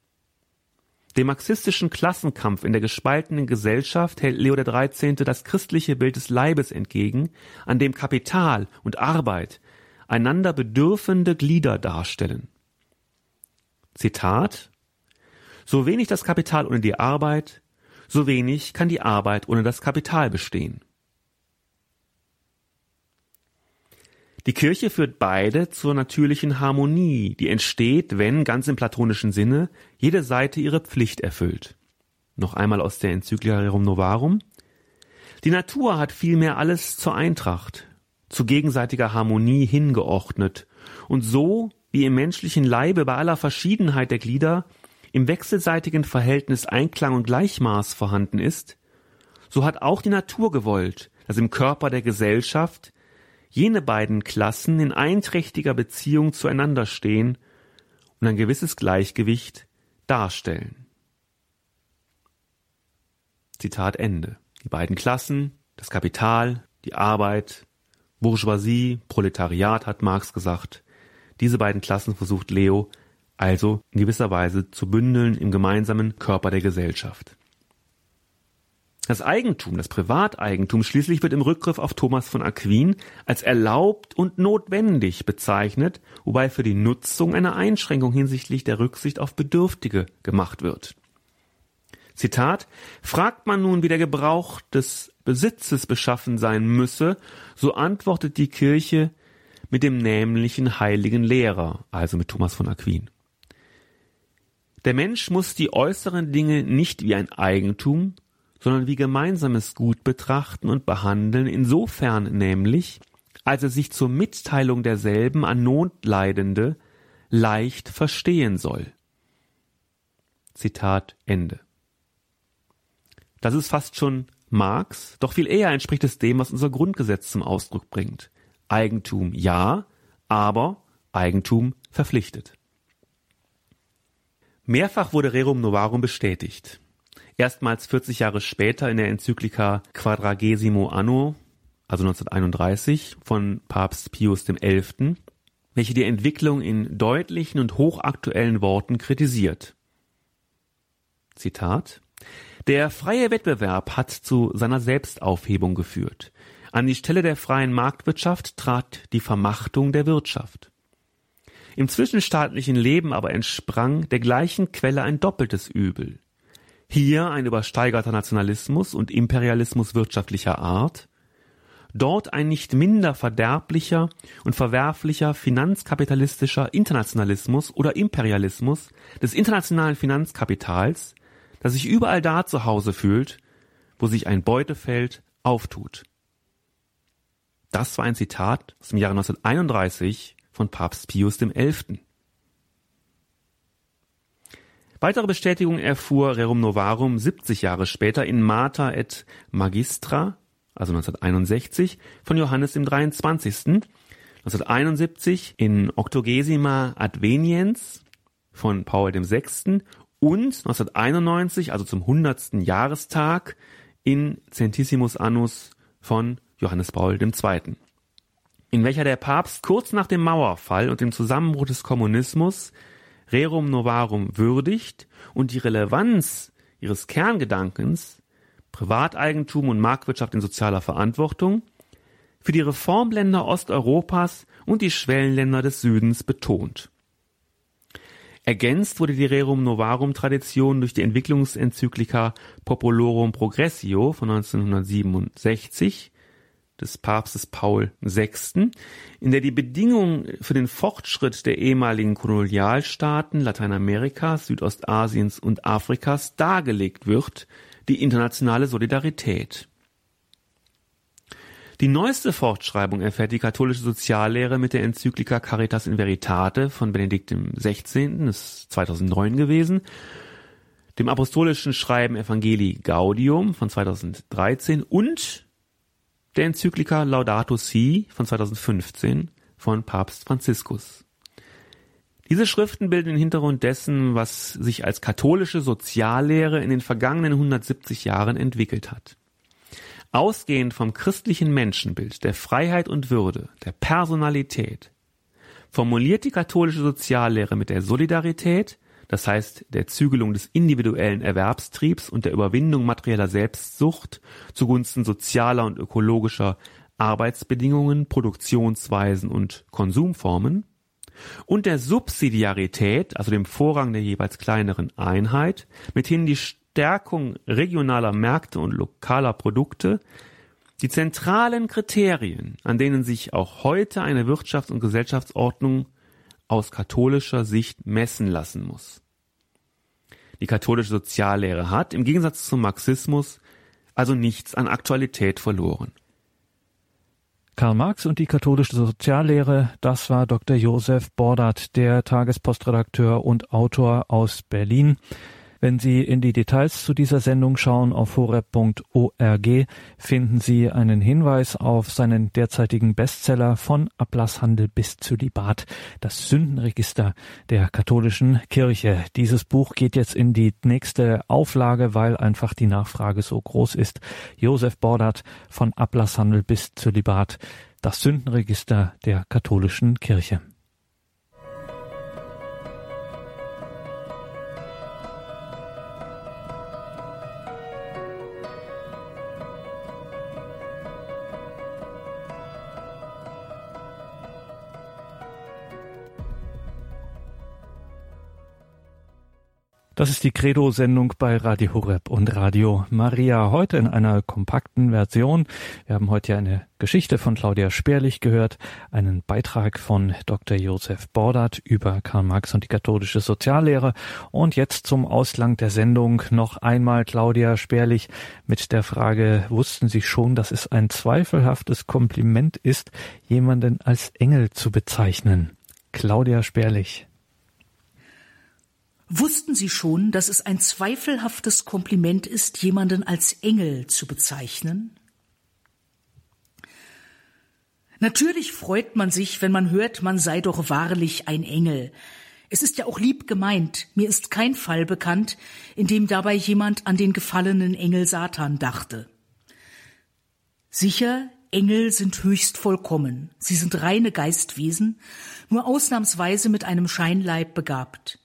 Dem 1.18 1.28
marxistischen 1.28 1.90
Klassenkampf 1.90 2.66
in 2.66 2.74
der 2.74 2.82
gespaltenen 2.82 3.48
Gesellschaft 3.48 4.22
hält 4.22 4.38
Leo 4.38 4.56
XIII. 4.56 5.16
das 5.16 5.46
christliche 5.46 5.96
Bild 5.96 6.18
des 6.18 6.30
Leibes 6.30 6.72
entgegen, 6.72 7.30
an 7.66 7.80
dem 7.80 7.94
Kapital 7.94 8.68
und 8.84 9.00
Arbeit 9.00 9.62
einander 10.08 10.52
bedürfende 10.54 11.36
Glieder 11.36 11.80
darstellen. 11.80 12.50
Zitat 13.94 14.72
So 15.66 15.86
wenig 15.86 16.08
das 16.08 16.24
Kapital 16.24 16.68
ohne 16.68 16.82
die 16.82 17.00
Arbeit, 17.00 17.62
so 18.08 18.28
wenig 18.28 18.74
kann 18.74 18.90
die 18.90 19.02
Arbeit 19.02 19.48
ohne 19.50 19.64
das 19.64 19.82
Kapital 19.82 20.30
bestehen. 20.30 20.85
Die 24.46 24.54
Kirche 24.54 24.92
führt 24.92 25.18
beide 25.18 25.70
zur 25.70 25.96
natürlichen 25.96 26.60
Harmonie, 26.60 27.36
die 27.40 27.50
entsteht, 27.50 28.20
wenn, 28.20 28.44
ganz 28.44 28.68
im 28.68 28.76
platonischen 28.76 29.32
Sinne, 29.32 29.70
jede 29.98 30.22
Seite 30.22 30.60
ihre 30.60 30.82
Pflicht 30.82 31.22
erfüllt. 31.22 31.76
Noch 32.36 32.54
einmal 32.54 32.80
aus 32.80 33.00
der 33.00 33.12
Enzyklika 33.12 33.60
Rerum 33.60 33.82
Novarum. 33.82 34.40
Die 35.44 35.50
Natur 35.50 35.98
hat 35.98 36.12
vielmehr 36.12 36.58
alles 36.58 36.96
zur 36.96 37.16
Eintracht, 37.16 37.88
zu 38.30 38.46
gegenseitiger 38.46 39.14
Harmonie 39.14 39.66
hingeordnet, 39.66 40.68
und 41.08 41.22
so, 41.22 41.72
wie 41.92 42.06
im 42.06 42.14
menschlichen 42.14 42.64
Leibe 42.64 43.06
bei 43.06 43.16
aller 43.16 43.38
Verschiedenheit 43.38 44.12
der 44.12 44.20
Glieder 44.20 44.66
im 45.12 45.28
wechselseitigen 45.28 46.04
Verhältnis 46.04 46.68
Einklang 46.68 47.14
und 47.14 47.26
Gleichmaß 47.26 47.96
vorhanden 47.96 48.38
ist, 48.38 48.78
so 49.50 49.64
hat 49.64 49.82
auch 49.82 50.04
die 50.04 50.10
Natur 50.10 50.52
gewollt, 50.52 51.10
dass 51.26 51.38
im 51.38 51.50
Körper 51.50 51.90
der 51.90 52.04
Gesellschaft 52.04 52.94
jene 53.56 53.82
beiden 53.82 54.24
Klassen 54.26 54.80
in 54.82 54.92
einträchtiger 54.92 55.74
Beziehung 55.74 56.34
zueinander 56.34 56.86
stehen 56.86 57.38
und 58.20 58.28
ein 58.28 58.36
gewisses 58.36 58.76
Gleichgewicht 58.76 59.66
darstellen. 60.08 60.88
Zitat 63.58 63.96
Ende. 63.96 64.38
Die 64.64 64.70
beiden 64.70 64.98
Klassen, 64.98 65.58
das 65.78 65.90
Kapital, 65.90 66.68
die 66.84 66.96
Arbeit, 66.96 67.66
Bourgeoisie, 68.20 69.00
Proletariat, 69.08 69.86
hat 69.86 70.02
Marx 70.02 70.34
gesagt. 70.34 70.84
Diese 71.40 71.58
beiden 71.58 71.80
Klassen 71.80 72.14
versucht 72.14 72.52
Leo 72.52 72.90
also 73.38 73.82
in 73.92 74.02
gewisser 74.02 74.32
Weise 74.32 74.70
zu 74.72 74.90
bündeln 74.90 75.36
im 75.36 75.52
gemeinsamen 75.52 76.18
Körper 76.18 76.52
der 76.52 76.62
Gesellschaft. 76.62 77.38
Das 79.08 79.22
Eigentum, 79.22 79.78
das 79.78 79.88
Privateigentum 79.88 80.82
schließlich 80.82 81.22
wird 81.22 81.34
im 81.34 81.42
Rückgriff 81.42 81.78
auf 81.78 81.94
Thomas 81.94 82.28
von 82.28 82.42
Aquin 82.42 82.96
als 83.26 83.44
erlaubt 83.44 84.16
und 84.16 84.40
notwendig 84.40 85.26
bezeichnet, 85.26 86.02
wobei 86.24 86.50
für 86.50 86.64
die 86.64 86.74
Nutzung 86.74 87.36
eine 87.36 87.56
Einschränkung 87.56 88.14
hinsichtlich 88.14 88.64
der 88.64 88.80
Rücksicht 88.80 89.20
auf 89.20 89.36
Bedürftige 89.36 90.08
gemacht 90.24 90.64
wird. 90.64 90.96
Zitat 92.16 92.68
Fragt 93.02 93.46
man 93.46 93.62
nun, 93.62 93.84
wie 93.84 93.90
der 93.90 94.00
Gebrauch 94.00 94.62
des 94.74 95.14
Besitzes 95.24 95.86
beschaffen 95.86 96.38
sein 96.38 96.66
müsse, 96.66 97.18
so 97.56 97.76
antwortet 97.76 98.38
die 98.38 98.48
Kirche 98.48 99.12
mit 99.70 99.84
dem 99.84 99.98
nämlichen 99.98 100.80
heiligen 100.80 101.24
Lehrer, 101.24 101.86
also 101.92 102.18
mit 102.18 102.30
Thomas 102.30 102.56
von 102.56 102.68
Aquin. 102.68 103.10
Der 104.86 104.94
Mensch 104.94 105.30
muss 105.30 105.56
die 105.56 105.74
äußeren 105.74 106.32
Dinge 106.32 106.64
nicht 106.64 107.02
wie 107.02 107.16
ein 107.16 107.32
Eigentum, 107.32 108.14
sondern 108.60 108.88
wie 108.88 108.96
gemeinsames 108.96 109.76
Gut 109.76 110.04
betrachten 110.04 110.70
und 110.70 110.86
behandeln, 110.86 111.48
insofern 111.48 112.38
nämlich, 112.38 113.00
als 113.44 113.64
er 113.64 113.70
sich 113.70 113.92
zur 113.92 114.10
Mitteilung 114.10 114.84
derselben 114.84 115.46
an 115.46 115.64
Notleidende 115.64 116.78
leicht 117.30 117.90
verstehen 117.90 118.58
soll. 118.58 118.92
Zitat 120.54 121.16
Ende. 121.26 121.60
Das 123.42 123.54
ist 123.54 123.68
fast 123.68 123.96
schon 123.96 124.28
Marx, 124.50 125.18
doch 125.20 125.34
viel 125.34 125.48
eher 125.48 125.70
entspricht 125.70 126.04
es 126.04 126.18
dem, 126.18 126.40
was 126.40 126.52
unser 126.52 126.70
Grundgesetz 126.70 127.30
zum 127.30 127.44
Ausdruck 127.44 127.90
bringt. 127.90 128.32
Eigentum 128.68 129.34
ja, 129.34 129.86
aber 130.28 130.84
Eigentum 131.12 131.76
verpflichtet. 131.92 132.54
Mehrfach 134.66 135.14
wurde 135.14 135.34
Rerum 135.34 135.62
Novarum 135.62 136.02
bestätigt. 136.02 136.80
Erstmals 137.38 137.86
40 137.88 138.20
Jahre 138.20 138.40
später 138.40 138.90
in 138.90 138.98
der 138.98 139.10
Enzyklika 139.10 139.84
Quadragesimo 139.94 140.88
Anno, 140.88 141.36
also 141.88 142.04
1931, 142.06 143.18
von 143.24 143.62
Papst 143.68 144.12
Pius 144.12 144.46
XI., 144.46 145.16
welche 145.74 145.94
die 145.94 146.06
Entwicklung 146.06 146.62
in 146.62 146.98
deutlichen 146.98 147.60
und 147.60 147.78
hochaktuellen 147.78 148.62
Worten 148.62 148.98
kritisiert. 148.98 149.76
Zitat 151.36 152.00
Der 152.68 152.90
freie 152.90 153.30
Wettbewerb 153.30 153.98
hat 153.98 154.12
zu 154.12 154.52
seiner 154.54 154.80
Selbstaufhebung 154.80 155.76
geführt. 155.76 156.32
An 156.72 156.88
die 156.88 156.96
Stelle 156.96 157.22
der 157.22 157.36
freien 157.36 157.74
Marktwirtschaft 157.74 158.56
trat 158.56 159.04
die 159.12 159.20
Vermachtung 159.20 159.92
der 159.92 160.06
Wirtschaft. 160.06 160.72
Im 161.76 161.90
zwischenstaatlichen 161.90 162.78
Leben 162.78 163.12
aber 163.12 163.34
entsprang 163.34 164.08
der 164.08 164.22
gleichen 164.22 164.72
Quelle 164.72 165.04
ein 165.04 165.20
doppeltes 165.20 165.68
Übel. 165.68 166.20
Hier 166.96 167.30
ein 167.30 167.46
übersteigerter 167.46 168.14
Nationalismus 168.14 168.94
und 168.94 169.12
Imperialismus 169.12 169.96
wirtschaftlicher 169.96 170.60
Art, 170.60 171.10
dort 171.94 172.32
ein 172.32 172.48
nicht 172.48 172.74
minder 172.74 173.16
verderblicher 173.16 174.08
und 174.46 174.56
verwerflicher 174.56 175.34
finanzkapitalistischer 175.34 176.74
Internationalismus 176.74 177.76
oder 177.76 177.98
Imperialismus 177.98 178.92
des 179.22 179.34
internationalen 179.34 179.98
Finanzkapitals, 179.98 181.16
das 181.60 181.74
sich 181.74 181.86
überall 181.86 182.22
da 182.22 182.46
zu 182.46 182.64
Hause 182.64 182.94
fühlt, 182.94 183.40
wo 184.00 184.08
sich 184.08 184.28
ein 184.28 184.42
Beutefeld 184.42 185.22
auftut. 185.44 186.04
Das 187.72 187.98
war 187.98 188.06
ein 188.06 188.16
Zitat 188.16 188.78
aus 188.80 188.88
dem 188.88 189.00
Jahre 189.00 189.12
1931 189.12 190.38
von 190.54 190.70
Papst 190.70 191.10
Pius 191.10 191.40
XI. 191.40 192.05
Weitere 195.00 195.28
Bestätigung 195.28 195.78
erfuhr 195.78 196.38
Rerum 196.38 196.60
Novarum 196.60 197.18
70 197.18 197.62
Jahre 197.62 197.86
später 197.86 198.26
in 198.26 198.42
Mater 198.42 198.96
et 198.96 199.26
Magistra, 199.52 200.38
also 200.74 200.94
1961, 200.94 201.98
von 202.24 202.38
Johannes 202.38 202.74
dem 202.74 202.86
23. 202.86 203.82
1971 204.46 205.56
in 205.58 205.92
Octogesima 205.96 206.94
Adveniens 206.98 208.04
von 208.52 208.86
Paul 208.86 209.12
dem 209.12 209.24
6. 209.24 209.66
und 210.20 210.46
1991, 210.46 211.72
also 211.74 211.84
zum 211.84 212.02
100. 212.02 212.54
Jahrestag, 212.54 213.58
in 214.04 214.40
Centissimus 214.52 215.18
Annus 215.18 215.72
von 216.00 216.40
Johannes 216.58 216.92
Paul 216.92 217.20
II 217.22 217.76
in 218.76 218.84
welcher 218.84 219.06
der 219.06 219.16
Papst 219.16 219.64
kurz 219.64 219.94
nach 219.94 220.06
dem 220.06 220.22
Mauerfall 220.22 220.90
und 220.90 221.00
dem 221.00 221.14
Zusammenbruch 221.14 221.66
des 221.66 221.82
Kommunismus 221.84 222.74
Rerum 223.32 223.70
Novarum 223.70 224.30
würdigt 224.38 225.08
und 225.34 225.52
die 225.52 225.58
Relevanz 225.58 226.52
ihres 226.80 227.08
Kerngedankens 227.08 228.22
Privateigentum 228.72 229.70
und 229.70 229.80
Marktwirtschaft 229.80 230.34
in 230.34 230.42
sozialer 230.42 230.82
Verantwortung 230.82 231.64
für 232.42 232.52
die 232.52 232.62
Reformländer 232.62 233.46
Osteuropas 233.46 234.46
und 234.66 234.82
die 234.82 234.92
Schwellenländer 234.92 235.62
des 235.62 235.82
Südens 235.82 236.24
betont. 236.24 236.92
Ergänzt 238.44 239.00
wurde 239.00 239.14
die 239.14 239.26
Rerum 239.26 239.64
Novarum 239.64 240.14
Tradition 240.14 240.80
durch 240.80 240.94
die 240.94 241.02
Entwicklungsenzyklika 241.02 242.36
Populorum 242.64 243.32
Progressio 243.32 244.14
von 244.14 244.30
1967 244.30 246.12
des 246.82 246.98
Papstes 246.98 247.46
Paul 247.46 247.92
VI., 248.02 248.72
in 249.20 249.32
der 249.32 249.42
die 249.42 249.52
Bedingungen 249.52 250.38
für 250.42 250.54
den 250.54 250.68
Fortschritt 250.68 251.46
der 251.46 251.58
ehemaligen 251.58 252.16
Kolonialstaaten 252.16 253.42
Lateinamerikas, 253.42 254.48
Südostasiens 254.48 255.40
und 255.40 255.66
Afrikas 255.66 256.36
dargelegt 256.36 257.08
wird, 257.08 257.48
die 257.88 258.02
internationale 258.02 258.68
Solidarität. 258.68 259.68
Die 261.82 261.88
neueste 261.90 262.32
Fortschreibung 262.32 263.02
erfährt 263.02 263.34
die 263.34 263.40
katholische 263.40 263.82
Soziallehre 263.82 264.58
mit 264.58 264.72
der 264.72 264.84
Enzyklika 264.84 265.42
Caritas 265.42 265.88
in 265.88 265.98
Veritate 265.98 266.70
von 266.70 266.94
Benedikt 266.94 267.36
XVI., 267.58 268.30
ist 268.30 268.72
2009 268.72 269.36
gewesen, 269.36 269.82
dem 270.98 271.10
apostolischen 271.10 271.74
Schreiben 271.74 272.16
Evangelii 272.16 272.76
Gaudium 272.76 273.54
von 273.54 273.70
2013 273.70 274.84
und 274.84 275.45
der 276.36 276.46
Enzyklika 276.46 277.04
Laudato 277.04 277.58
Si 277.58 278.08
von 278.10 278.26
2015 278.26 279.32
von 279.58 279.84
Papst 279.84 280.26
Franziskus. 280.26 281.06
Diese 282.30 282.48
Schriften 282.48 282.90
bilden 282.90 283.10
den 283.10 283.18
Hintergrund 283.18 283.64
dessen, 283.64 284.16
was 284.16 284.54
sich 284.54 284.84
als 284.84 285.00
katholische 285.00 285.62
Soziallehre 285.62 286.64
in 286.64 286.70
den 286.70 286.82
vergangenen 286.82 287.34
170 287.34 288.04
Jahren 288.04 288.36
entwickelt 288.36 288.92
hat. 288.92 289.18
Ausgehend 290.12 290.74
vom 290.74 290.94
christlichen 290.94 291.54
Menschenbild, 291.54 292.24
der 292.24 292.34
Freiheit 292.34 292.90
und 292.90 293.10
Würde, 293.10 293.50
der 293.64 293.74
Personalität, 293.74 294.92
formuliert 295.70 296.24
die 296.24 296.32
katholische 296.32 296.80
Soziallehre 296.80 297.56
mit 297.56 297.70
der 297.70 297.82
Solidarität, 297.82 298.80
das 299.08 299.28
heißt 299.28 299.66
der 299.70 299.88
Zügelung 299.88 300.34
des 300.34 300.50
individuellen 300.54 301.22
Erwerbstriebs 301.22 302.10
und 302.10 302.26
der 302.26 302.34
Überwindung 302.34 302.86
materieller 302.86 303.28
Selbstsucht 303.28 304.22
zugunsten 304.54 305.04
sozialer 305.04 305.66
und 305.66 305.78
ökologischer 305.78 306.58
Arbeitsbedingungen, 306.98 308.08
Produktionsweisen 308.08 309.30
und 309.30 309.66
Konsumformen 309.72 310.66
und 311.46 311.66
der 311.66 311.80
Subsidiarität, 311.80 313.18
also 313.18 313.32
dem 313.32 313.46
Vorrang 313.46 313.94
der 313.94 314.02
jeweils 314.02 314.38
kleineren 314.38 314.92
Einheit, 314.98 315.68
mithin 315.94 316.26
die 316.26 316.36
Stärkung 316.36 317.36
regionaler 317.48 318.14
Märkte 318.14 318.60
und 318.60 318.72
lokaler 318.72 319.34
Produkte, 319.34 320.00
die 320.82 320.90
zentralen 320.90 321.68
Kriterien, 321.68 322.58
an 322.64 322.78
denen 322.78 323.04
sich 323.04 323.34
auch 323.34 323.64
heute 323.64 324.02
eine 324.02 324.26
Wirtschafts- 324.26 324.72
und 324.72 324.82
Gesellschaftsordnung 324.82 325.86
katholischer 326.72 327.46
Sicht 327.46 327.86
messen 327.86 328.28
lassen 328.28 328.64
muss. 328.64 329.02
Die 330.42 330.48
katholische 330.48 330.90
Soziallehre 330.90 331.70
hat, 331.70 331.94
im 331.94 332.04
Gegensatz 332.04 332.46
zum 332.46 332.62
Marxismus, 332.62 333.40
also 333.94 334.14
nichts 334.14 334.56
an 334.56 334.68
Aktualität 334.68 335.40
verloren. 335.40 335.92
Karl 337.56 337.74
Marx 337.74 338.06
und 338.06 338.20
die 338.20 338.26
katholische 338.26 338.76
Soziallehre, 338.76 339.72
das 339.80 340.10
war 340.10 340.28
Dr. 340.28 340.58
Josef 340.58 341.10
Bordert, 341.14 341.78
der 341.78 342.04
Tagespostredakteur 342.04 343.24
und 343.24 343.52
Autor 343.54 344.06
aus 344.10 344.42
Berlin. 344.42 344.98
Wenn 345.60 345.80
Sie 345.80 346.02
in 346.02 346.22
die 346.22 346.34
Details 346.34 346.84
zu 346.84 346.94
dieser 346.94 347.20
Sendung 347.20 347.58
schauen 347.58 347.94
auf 347.94 348.18
horeb.org, 348.18 349.48
finden 349.98 350.40
Sie 350.40 350.72
einen 350.72 351.02
Hinweis 351.02 351.56
auf 351.56 351.92
seinen 351.92 352.32
derzeitigen 352.34 352.96
Bestseller 352.96 353.58
von 353.58 353.90
Ablasshandel 353.98 354.68
bis 354.68 354.98
Zölibat, 354.98 355.66
das 356.02 356.30
Sündenregister 356.30 357.14
der 357.50 357.70
katholischen 357.70 358.42
Kirche. 358.50 359.04
Dieses 359.16 359.44
Buch 359.44 359.74
geht 359.74 359.96
jetzt 359.96 360.16
in 360.16 360.34
die 360.34 360.54
nächste 360.64 361.22
Auflage, 361.28 361.94
weil 361.94 362.18
einfach 362.18 362.54
die 362.54 362.68
Nachfrage 362.68 363.22
so 363.22 363.42
groß 363.42 363.76
ist. 363.76 364.00
Josef 364.38 364.78
Bordert 364.78 365.24
von 365.50 365.74
Ablasshandel 365.74 366.44
bis 366.44 366.74
Zölibat, 366.76 367.38
das 367.82 368.02
Sündenregister 368.02 368.94
der 369.06 369.26
katholischen 369.30 370.00
Kirche. 370.00 370.42
Das 390.06 390.12
ist 390.12 390.24
die 390.24 390.30
Credo-Sendung 390.30 391.14
bei 391.18 391.36
Radio 391.36 391.74
Horeb 391.74 392.12
und 392.12 392.36
Radio 392.36 392.86
Maria. 392.92 393.50
Heute 393.50 393.78
in 393.78 393.88
einer 393.88 394.22
kompakten 394.22 394.92
Version. 394.92 395.48
Wir 395.88 395.96
haben 395.96 396.12
heute 396.12 396.34
ja 396.34 396.38
eine 396.38 396.68
Geschichte 396.78 397.18
von 397.18 397.34
Claudia 397.34 397.72
Sperlich 397.72 398.20
gehört, 398.20 398.60
einen 398.92 399.24
Beitrag 399.26 399.80
von 399.80 400.14
Dr. 400.28 400.58
Josef 400.58 401.10
Bordert 401.10 401.58
über 401.64 402.02
Karl 402.02 402.22
Marx 402.22 402.54
und 402.54 402.64
die 402.64 402.68
katholische 402.68 403.20
Soziallehre. 403.20 403.94
Und 404.30 404.56
jetzt 404.56 404.86
zum 404.86 405.08
Ausgang 405.08 405.58
der 405.58 405.72
Sendung 405.72 406.22
noch 406.30 406.58
einmal 406.58 407.04
Claudia 407.04 407.58
Sperlich 407.58 408.08
mit 408.46 408.72
der 408.72 408.84
Frage, 408.84 409.46
wussten 409.50 409.90
Sie 409.90 410.04
schon, 410.04 410.36
dass 410.36 410.52
es 410.52 410.68
ein 410.68 410.92
zweifelhaftes 410.92 411.88
Kompliment 411.88 412.58
ist, 412.58 412.92
jemanden 413.28 413.82
als 413.82 414.12
Engel 414.20 414.52
zu 414.52 414.70
bezeichnen? 414.70 415.58
Claudia 415.94 416.44
Sperlich. 416.44 417.08
Wussten 419.08 419.54
Sie 419.54 419.70
schon, 419.70 420.12
dass 420.12 420.30
es 420.30 420.42
ein 420.42 420.60
zweifelhaftes 420.60 421.66
Kompliment 421.66 422.26
ist, 422.26 422.64
jemanden 422.64 423.04
als 423.04 423.34
Engel 423.34 423.86
zu 423.88 424.08
bezeichnen? 424.08 425.00
Natürlich 428.00 428.52
freut 428.52 428.96
man 428.96 429.12
sich, 429.12 429.42
wenn 429.42 429.52
man 429.52 429.70
hört, 429.70 430.02
man 430.02 430.18
sei 430.20 430.42
doch 430.42 430.70
wahrlich 430.70 431.28
ein 431.28 431.44
Engel. 431.44 431.92
Es 432.50 432.64
ist 432.64 432.78
ja 432.78 432.86
auch 432.86 433.00
lieb 433.00 433.28
gemeint. 433.28 433.88
Mir 433.96 434.10
ist 434.10 434.32
kein 434.32 434.56
Fall 434.56 434.86
bekannt, 434.86 435.38
in 435.76 435.88
dem 435.88 436.08
dabei 436.08 436.34
jemand 436.34 436.86
an 436.88 436.98
den 436.98 437.14
gefallenen 437.14 437.74
Engel 437.74 438.08
Satan 438.08 438.60
dachte. 438.60 439.08
Sicher, 440.70 441.30
Engel 441.52 441.92
sind 441.92 442.24
höchst 442.24 442.58
vollkommen. 442.58 443.32
Sie 443.40 443.56
sind 443.56 443.82
reine 443.82 444.12
Geistwesen, 444.12 445.00
nur 445.50 445.66
ausnahmsweise 445.66 446.50
mit 446.50 446.66
einem 446.66 446.88
Scheinleib 446.88 447.54
begabt. 447.54 448.20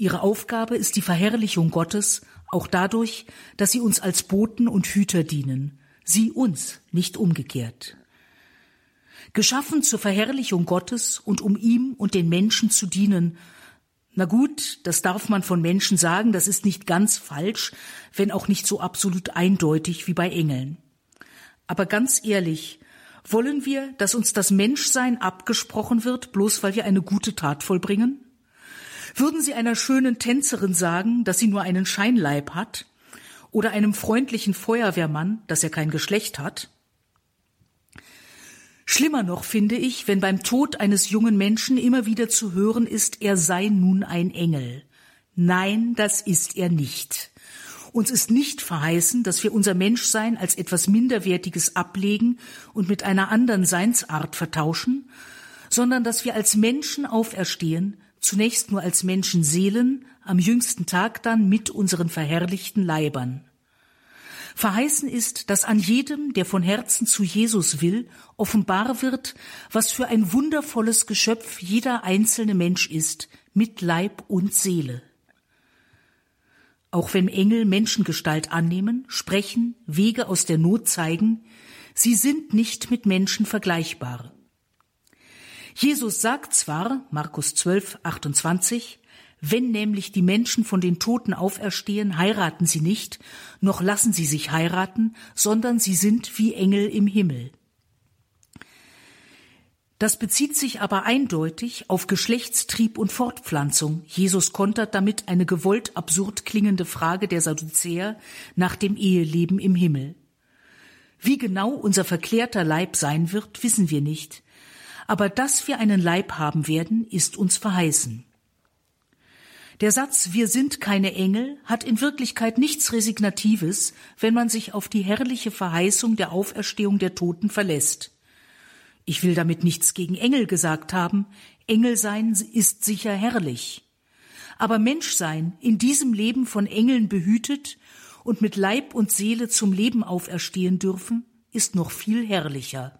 Ihre 0.00 0.22
Aufgabe 0.22 0.76
ist 0.76 0.94
die 0.94 1.02
Verherrlichung 1.02 1.72
Gottes, 1.72 2.22
auch 2.52 2.68
dadurch, 2.68 3.26
dass 3.56 3.72
sie 3.72 3.80
uns 3.80 3.98
als 3.98 4.22
Boten 4.22 4.68
und 4.68 4.86
Hüter 4.86 5.24
dienen. 5.24 5.80
Sie 6.04 6.30
uns, 6.30 6.80
nicht 6.92 7.16
umgekehrt. 7.16 7.96
Geschaffen 9.32 9.82
zur 9.82 9.98
Verherrlichung 9.98 10.66
Gottes 10.66 11.18
und 11.18 11.40
um 11.40 11.56
ihm 11.56 11.94
und 11.98 12.14
den 12.14 12.28
Menschen 12.28 12.70
zu 12.70 12.86
dienen. 12.86 13.38
Na 14.14 14.24
gut, 14.24 14.78
das 14.84 15.02
darf 15.02 15.28
man 15.28 15.42
von 15.42 15.60
Menschen 15.60 15.98
sagen, 15.98 16.30
das 16.30 16.46
ist 16.46 16.64
nicht 16.64 16.86
ganz 16.86 17.18
falsch, 17.18 17.72
wenn 18.14 18.30
auch 18.30 18.46
nicht 18.46 18.68
so 18.68 18.78
absolut 18.78 19.30
eindeutig 19.30 20.06
wie 20.06 20.14
bei 20.14 20.30
Engeln. 20.30 20.78
Aber 21.66 21.86
ganz 21.86 22.24
ehrlich, 22.24 22.78
wollen 23.28 23.66
wir, 23.66 23.92
dass 23.98 24.14
uns 24.14 24.32
das 24.32 24.52
Menschsein 24.52 25.20
abgesprochen 25.20 26.04
wird, 26.04 26.30
bloß 26.30 26.62
weil 26.62 26.76
wir 26.76 26.84
eine 26.84 27.02
gute 27.02 27.34
Tat 27.34 27.64
vollbringen? 27.64 28.24
Würden 29.14 29.40
Sie 29.40 29.54
einer 29.54 29.74
schönen 29.74 30.18
Tänzerin 30.18 30.74
sagen, 30.74 31.24
dass 31.24 31.38
sie 31.38 31.48
nur 31.48 31.62
einen 31.62 31.86
Scheinleib 31.86 32.50
hat? 32.50 32.86
Oder 33.50 33.70
einem 33.70 33.94
freundlichen 33.94 34.54
Feuerwehrmann, 34.54 35.42
dass 35.46 35.62
er 35.62 35.70
kein 35.70 35.90
Geschlecht 35.90 36.38
hat? 36.38 36.70
Schlimmer 38.84 39.22
noch 39.22 39.44
finde 39.44 39.76
ich, 39.76 40.08
wenn 40.08 40.20
beim 40.20 40.42
Tod 40.42 40.80
eines 40.80 41.10
jungen 41.10 41.36
Menschen 41.36 41.76
immer 41.76 42.06
wieder 42.06 42.28
zu 42.28 42.52
hören 42.52 42.86
ist, 42.86 43.20
er 43.20 43.36
sei 43.36 43.68
nun 43.68 44.02
ein 44.02 44.30
Engel. 44.30 44.82
Nein, 45.34 45.94
das 45.94 46.20
ist 46.22 46.56
er 46.56 46.68
nicht. 46.68 47.30
Uns 47.92 48.10
ist 48.10 48.30
nicht 48.30 48.60
verheißen, 48.60 49.22
dass 49.22 49.42
wir 49.42 49.52
unser 49.52 49.74
Menschsein 49.74 50.36
als 50.36 50.54
etwas 50.54 50.88
Minderwertiges 50.88 51.76
ablegen 51.76 52.38
und 52.72 52.88
mit 52.88 53.02
einer 53.02 53.30
anderen 53.30 53.64
Seinsart 53.64 54.36
vertauschen, 54.36 55.10
sondern 55.70 56.04
dass 56.04 56.24
wir 56.24 56.34
als 56.34 56.56
Menschen 56.56 57.06
auferstehen, 57.06 57.98
zunächst 58.20 58.70
nur 58.70 58.80
als 58.80 59.02
Menschenseelen, 59.04 60.06
am 60.24 60.38
jüngsten 60.38 60.86
Tag 60.86 61.22
dann 61.22 61.48
mit 61.48 61.70
unseren 61.70 62.08
verherrlichten 62.08 62.84
Leibern. 62.84 63.44
Verheißen 64.54 65.08
ist, 65.08 65.50
dass 65.50 65.64
an 65.64 65.78
jedem, 65.78 66.32
der 66.32 66.44
von 66.44 66.64
Herzen 66.64 67.06
zu 67.06 67.22
Jesus 67.22 67.80
will, 67.80 68.08
offenbar 68.36 69.02
wird, 69.02 69.36
was 69.70 69.92
für 69.92 70.06
ein 70.08 70.32
wundervolles 70.32 71.06
Geschöpf 71.06 71.62
jeder 71.62 72.02
einzelne 72.02 72.54
Mensch 72.54 72.90
ist, 72.90 73.28
mit 73.54 73.82
Leib 73.82 74.24
und 74.26 74.52
Seele. 74.52 75.00
Auch 76.90 77.14
wenn 77.14 77.28
Engel 77.28 77.66
Menschengestalt 77.66 78.50
annehmen, 78.50 79.04
sprechen, 79.08 79.76
Wege 79.86 80.26
aus 80.26 80.44
der 80.44 80.58
Not 80.58 80.88
zeigen, 80.88 81.44
sie 81.94 82.14
sind 82.14 82.52
nicht 82.52 82.90
mit 82.90 83.06
Menschen 83.06 83.46
vergleichbar. 83.46 84.32
Jesus 85.80 86.20
sagt 86.20 86.54
zwar, 86.54 87.06
Markus 87.12 87.54
12, 87.54 88.00
28, 88.02 88.98
wenn 89.40 89.70
nämlich 89.70 90.10
die 90.10 90.22
Menschen 90.22 90.64
von 90.64 90.80
den 90.80 90.98
Toten 90.98 91.32
auferstehen, 91.32 92.18
heiraten 92.18 92.66
sie 92.66 92.80
nicht, 92.80 93.20
noch 93.60 93.80
lassen 93.80 94.12
sie 94.12 94.24
sich 94.24 94.50
heiraten, 94.50 95.14
sondern 95.36 95.78
sie 95.78 95.94
sind 95.94 96.36
wie 96.36 96.54
Engel 96.54 96.88
im 96.88 97.06
Himmel. 97.06 97.52
Das 100.00 100.18
bezieht 100.18 100.56
sich 100.56 100.80
aber 100.80 101.04
eindeutig 101.04 101.88
auf 101.88 102.08
Geschlechtstrieb 102.08 102.98
und 102.98 103.12
Fortpflanzung. 103.12 104.02
Jesus 104.04 104.52
kontert 104.52 104.96
damit 104.96 105.28
eine 105.28 105.46
gewollt 105.46 105.96
absurd 105.96 106.44
klingende 106.44 106.86
Frage 106.86 107.28
der 107.28 107.40
Sadduzäer 107.40 108.18
nach 108.56 108.74
dem 108.74 108.96
Eheleben 108.96 109.60
im 109.60 109.76
Himmel. 109.76 110.16
Wie 111.20 111.38
genau 111.38 111.70
unser 111.70 112.04
verklärter 112.04 112.64
Leib 112.64 112.96
sein 112.96 113.32
wird, 113.32 113.62
wissen 113.62 113.90
wir 113.90 114.00
nicht. 114.00 114.42
Aber 115.08 115.30
dass 115.30 115.66
wir 115.66 115.78
einen 115.78 116.00
Leib 116.00 116.32
haben 116.32 116.68
werden, 116.68 117.06
ist 117.08 117.36
uns 117.36 117.56
verheißen. 117.56 118.24
Der 119.80 119.90
Satz 119.90 120.30
Wir 120.32 120.48
sind 120.48 120.80
keine 120.80 121.14
Engel 121.14 121.56
hat 121.64 121.82
in 121.82 122.00
Wirklichkeit 122.00 122.58
nichts 122.58 122.92
Resignatives, 122.92 123.94
wenn 124.18 124.34
man 124.34 124.48
sich 124.48 124.74
auf 124.74 124.88
die 124.88 125.02
herrliche 125.02 125.50
Verheißung 125.50 126.16
der 126.16 126.30
Auferstehung 126.30 126.98
der 126.98 127.14
Toten 127.14 127.48
verlässt. 127.48 128.12
Ich 129.06 129.22
will 129.22 129.34
damit 129.34 129.64
nichts 129.64 129.94
gegen 129.94 130.14
Engel 130.14 130.46
gesagt 130.46 130.92
haben. 130.92 131.26
Engel 131.66 131.96
sein 131.96 132.36
ist 132.52 132.84
sicher 132.84 133.14
herrlich. 133.14 133.88
Aber 134.58 134.78
Menschsein, 134.78 135.56
in 135.60 135.78
diesem 135.78 136.12
Leben 136.12 136.44
von 136.44 136.66
Engeln 136.66 137.08
behütet 137.08 137.78
und 138.24 138.42
mit 138.42 138.56
Leib 138.56 138.94
und 138.94 139.10
Seele 139.10 139.48
zum 139.48 139.72
Leben 139.72 140.04
auferstehen 140.04 140.78
dürfen, 140.78 141.24
ist 141.50 141.76
noch 141.76 141.92
viel 141.92 142.26
herrlicher. 142.26 142.97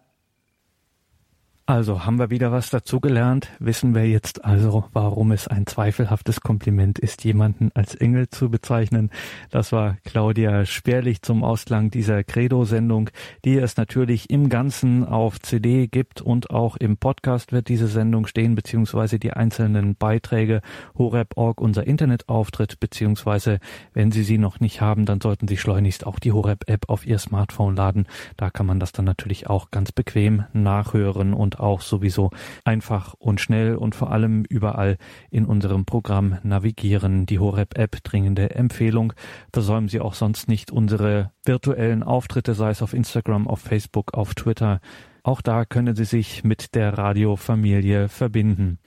Also 1.69 2.03
haben 2.03 2.17
wir 2.17 2.31
wieder 2.31 2.51
was 2.51 2.71
dazugelernt. 2.71 3.47
Wissen 3.59 3.93
wir 3.93 4.09
jetzt 4.09 4.43
also, 4.43 4.85
warum 4.91 5.31
es 5.31 5.47
ein 5.47 5.67
zweifelhaftes 5.67 6.41
Kompliment 6.41 6.97
ist, 6.97 7.23
jemanden 7.23 7.69
als 7.75 7.93
Engel 7.93 8.27
zu 8.27 8.49
bezeichnen. 8.49 9.11
Das 9.51 9.71
war 9.71 9.97
Claudia 10.03 10.65
Sperlich 10.65 11.21
zum 11.21 11.43
Ausklang 11.43 11.91
dieser 11.91 12.23
Credo-Sendung, 12.23 13.11
die 13.45 13.55
es 13.55 13.77
natürlich 13.77 14.31
im 14.31 14.49
Ganzen 14.49 15.05
auf 15.05 15.39
CD 15.39 15.85
gibt 15.85 16.21
und 16.21 16.49
auch 16.49 16.75
im 16.75 16.97
Podcast 16.97 17.51
wird 17.51 17.67
diese 17.67 17.85
Sendung 17.85 18.25
stehen, 18.25 18.55
beziehungsweise 18.55 19.19
die 19.19 19.33
einzelnen 19.33 19.93
Beiträge. 19.93 20.61
Horeb.org, 20.97 21.61
unser 21.61 21.85
Internetauftritt, 21.85 22.79
beziehungsweise 22.79 23.59
wenn 23.93 24.11
Sie 24.11 24.23
sie 24.23 24.39
noch 24.39 24.59
nicht 24.59 24.81
haben, 24.81 25.05
dann 25.05 25.21
sollten 25.21 25.47
Sie 25.47 25.57
schleunigst 25.57 26.07
auch 26.07 26.17
die 26.17 26.31
Horeb-App 26.31 26.89
auf 26.89 27.05
Ihr 27.05 27.19
Smartphone 27.19 27.75
laden. 27.75 28.07
Da 28.37 28.49
kann 28.49 28.65
man 28.65 28.79
das 28.79 28.91
dann 28.91 29.05
natürlich 29.05 29.47
auch 29.47 29.69
ganz 29.69 29.91
bequem 29.91 30.45
nachhören 30.53 31.35
und 31.35 31.58
auch 31.59 31.81
sowieso 31.81 32.31
einfach 32.63 33.13
und 33.19 33.41
schnell 33.41 33.75
und 33.75 33.95
vor 33.95 34.11
allem 34.11 34.45
überall 34.45 34.97
in 35.29 35.45
unserem 35.45 35.85
Programm 35.85 36.37
navigieren. 36.43 37.25
Die 37.25 37.39
Horeb-App 37.39 38.03
dringende 38.03 38.51
Empfehlung. 38.51 39.13
Versäumen 39.53 39.89
Sie 39.89 39.99
auch 39.99 40.13
sonst 40.13 40.47
nicht 40.47 40.71
unsere 40.71 41.31
virtuellen 41.43 42.03
Auftritte, 42.03 42.53
sei 42.53 42.69
es 42.69 42.81
auf 42.81 42.93
Instagram, 42.93 43.47
auf 43.47 43.59
Facebook, 43.59 44.13
auf 44.13 44.35
Twitter. 44.35 44.79
Auch 45.23 45.41
da 45.41 45.65
können 45.65 45.95
Sie 45.95 46.05
sich 46.05 46.43
mit 46.43 46.75
der 46.75 46.97
Radiofamilie 46.97 48.09
verbinden. 48.09 48.79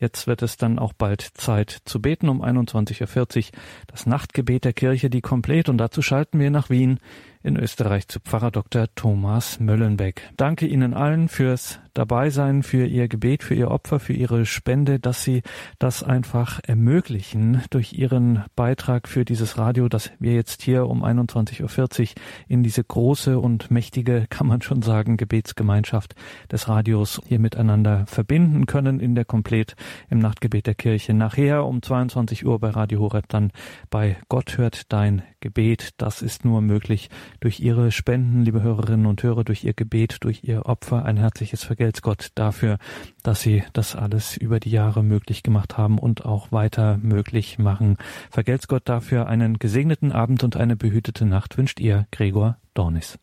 Jetzt 0.00 0.26
wird 0.26 0.40
es 0.40 0.56
dann 0.56 0.78
auch 0.78 0.94
bald 0.94 1.20
Zeit 1.34 1.82
zu 1.84 2.00
beten 2.00 2.30
um 2.30 2.42
21.40 2.42 3.38
Uhr. 3.38 3.44
Das 3.86 4.06
Nachtgebet 4.06 4.64
der 4.64 4.72
Kirche, 4.72 5.10
die 5.10 5.20
komplett. 5.20 5.68
Und 5.68 5.76
dazu 5.76 6.00
schalten 6.00 6.40
wir 6.40 6.50
nach 6.50 6.70
Wien 6.70 6.98
in 7.42 7.56
Österreich 7.56 8.08
zu 8.08 8.20
Pfarrer 8.20 8.50
Dr. 8.50 8.86
Thomas 8.94 9.60
Möllenbeck. 9.60 10.30
Danke 10.36 10.66
Ihnen 10.66 10.94
allen 10.94 11.28
fürs 11.28 11.80
dabei 11.94 12.30
sein, 12.30 12.62
für 12.62 12.86
Ihr 12.86 13.08
Gebet, 13.08 13.42
für 13.42 13.54
Ihr 13.54 13.70
Opfer, 13.70 13.98
für 14.00 14.12
Ihre 14.12 14.46
Spende, 14.46 15.00
dass 15.00 15.24
Sie 15.24 15.42
das 15.78 16.02
einfach 16.02 16.60
ermöglichen 16.66 17.62
durch 17.70 17.92
Ihren 17.92 18.44
Beitrag 18.56 19.08
für 19.08 19.24
dieses 19.24 19.58
Radio, 19.58 19.88
dass 19.88 20.10
wir 20.18 20.34
jetzt 20.34 20.62
hier 20.62 20.86
um 20.86 21.04
21.40 21.04 22.00
Uhr 22.00 22.06
in 22.48 22.62
diese 22.62 22.84
große 22.84 23.38
und 23.38 23.70
mächtige, 23.70 24.26
kann 24.28 24.46
man 24.46 24.62
schon 24.62 24.82
sagen, 24.82 25.16
Gebetsgemeinschaft 25.16 26.14
des 26.50 26.68
Radios 26.68 27.20
hier 27.26 27.38
miteinander 27.38 28.06
verbinden 28.06 28.66
können 28.66 29.00
in 29.00 29.14
der 29.14 29.24
Komplett 29.24 29.76
im 30.08 30.18
Nachtgebet 30.18 30.66
der 30.66 30.74
Kirche. 30.74 31.14
Nachher 31.14 31.64
um 31.64 31.82
22 31.82 32.44
Uhr 32.46 32.58
bei 32.58 32.70
Radio 32.70 33.00
Horeb 33.00 33.28
dann 33.28 33.50
bei 33.90 34.16
Gott 34.28 34.58
hört 34.58 34.92
dein 34.92 35.22
Gebet. 35.40 35.90
Das 35.96 36.22
ist 36.22 36.44
nur 36.44 36.60
möglich 36.60 37.10
durch 37.40 37.60
Ihre 37.60 37.90
Spenden, 37.90 38.44
liebe 38.44 38.62
Hörerinnen 38.62 39.06
und 39.06 39.22
Hörer, 39.22 39.44
durch 39.44 39.64
Ihr 39.64 39.72
Gebet, 39.72 40.18
durch 40.20 40.44
Ihr 40.44 40.66
Opfer. 40.66 41.04
Ein 41.04 41.16
herzliches 41.16 41.64
vergelt's 41.64 42.02
Gott 42.02 42.30
dafür, 42.34 42.78
dass 43.22 43.40
Sie 43.40 43.64
das 43.72 43.96
alles 43.96 44.36
über 44.36 44.60
die 44.60 44.70
Jahre 44.70 45.02
möglich 45.02 45.42
gemacht 45.42 45.76
haben 45.76 45.98
und 45.98 46.24
auch 46.24 46.52
weiter 46.52 46.98
möglich 47.02 47.58
machen. 47.58 47.96
Vergelt's 48.30 48.68
Gott 48.68 48.88
dafür 48.88 49.26
einen 49.26 49.58
gesegneten 49.58 50.12
Abend 50.12 50.44
und 50.44 50.56
eine 50.56 50.76
behütete 50.76 51.24
Nacht 51.24 51.58
wünscht 51.58 51.80
ihr 51.80 52.06
Gregor 52.10 52.56
Dornis. 52.74 53.18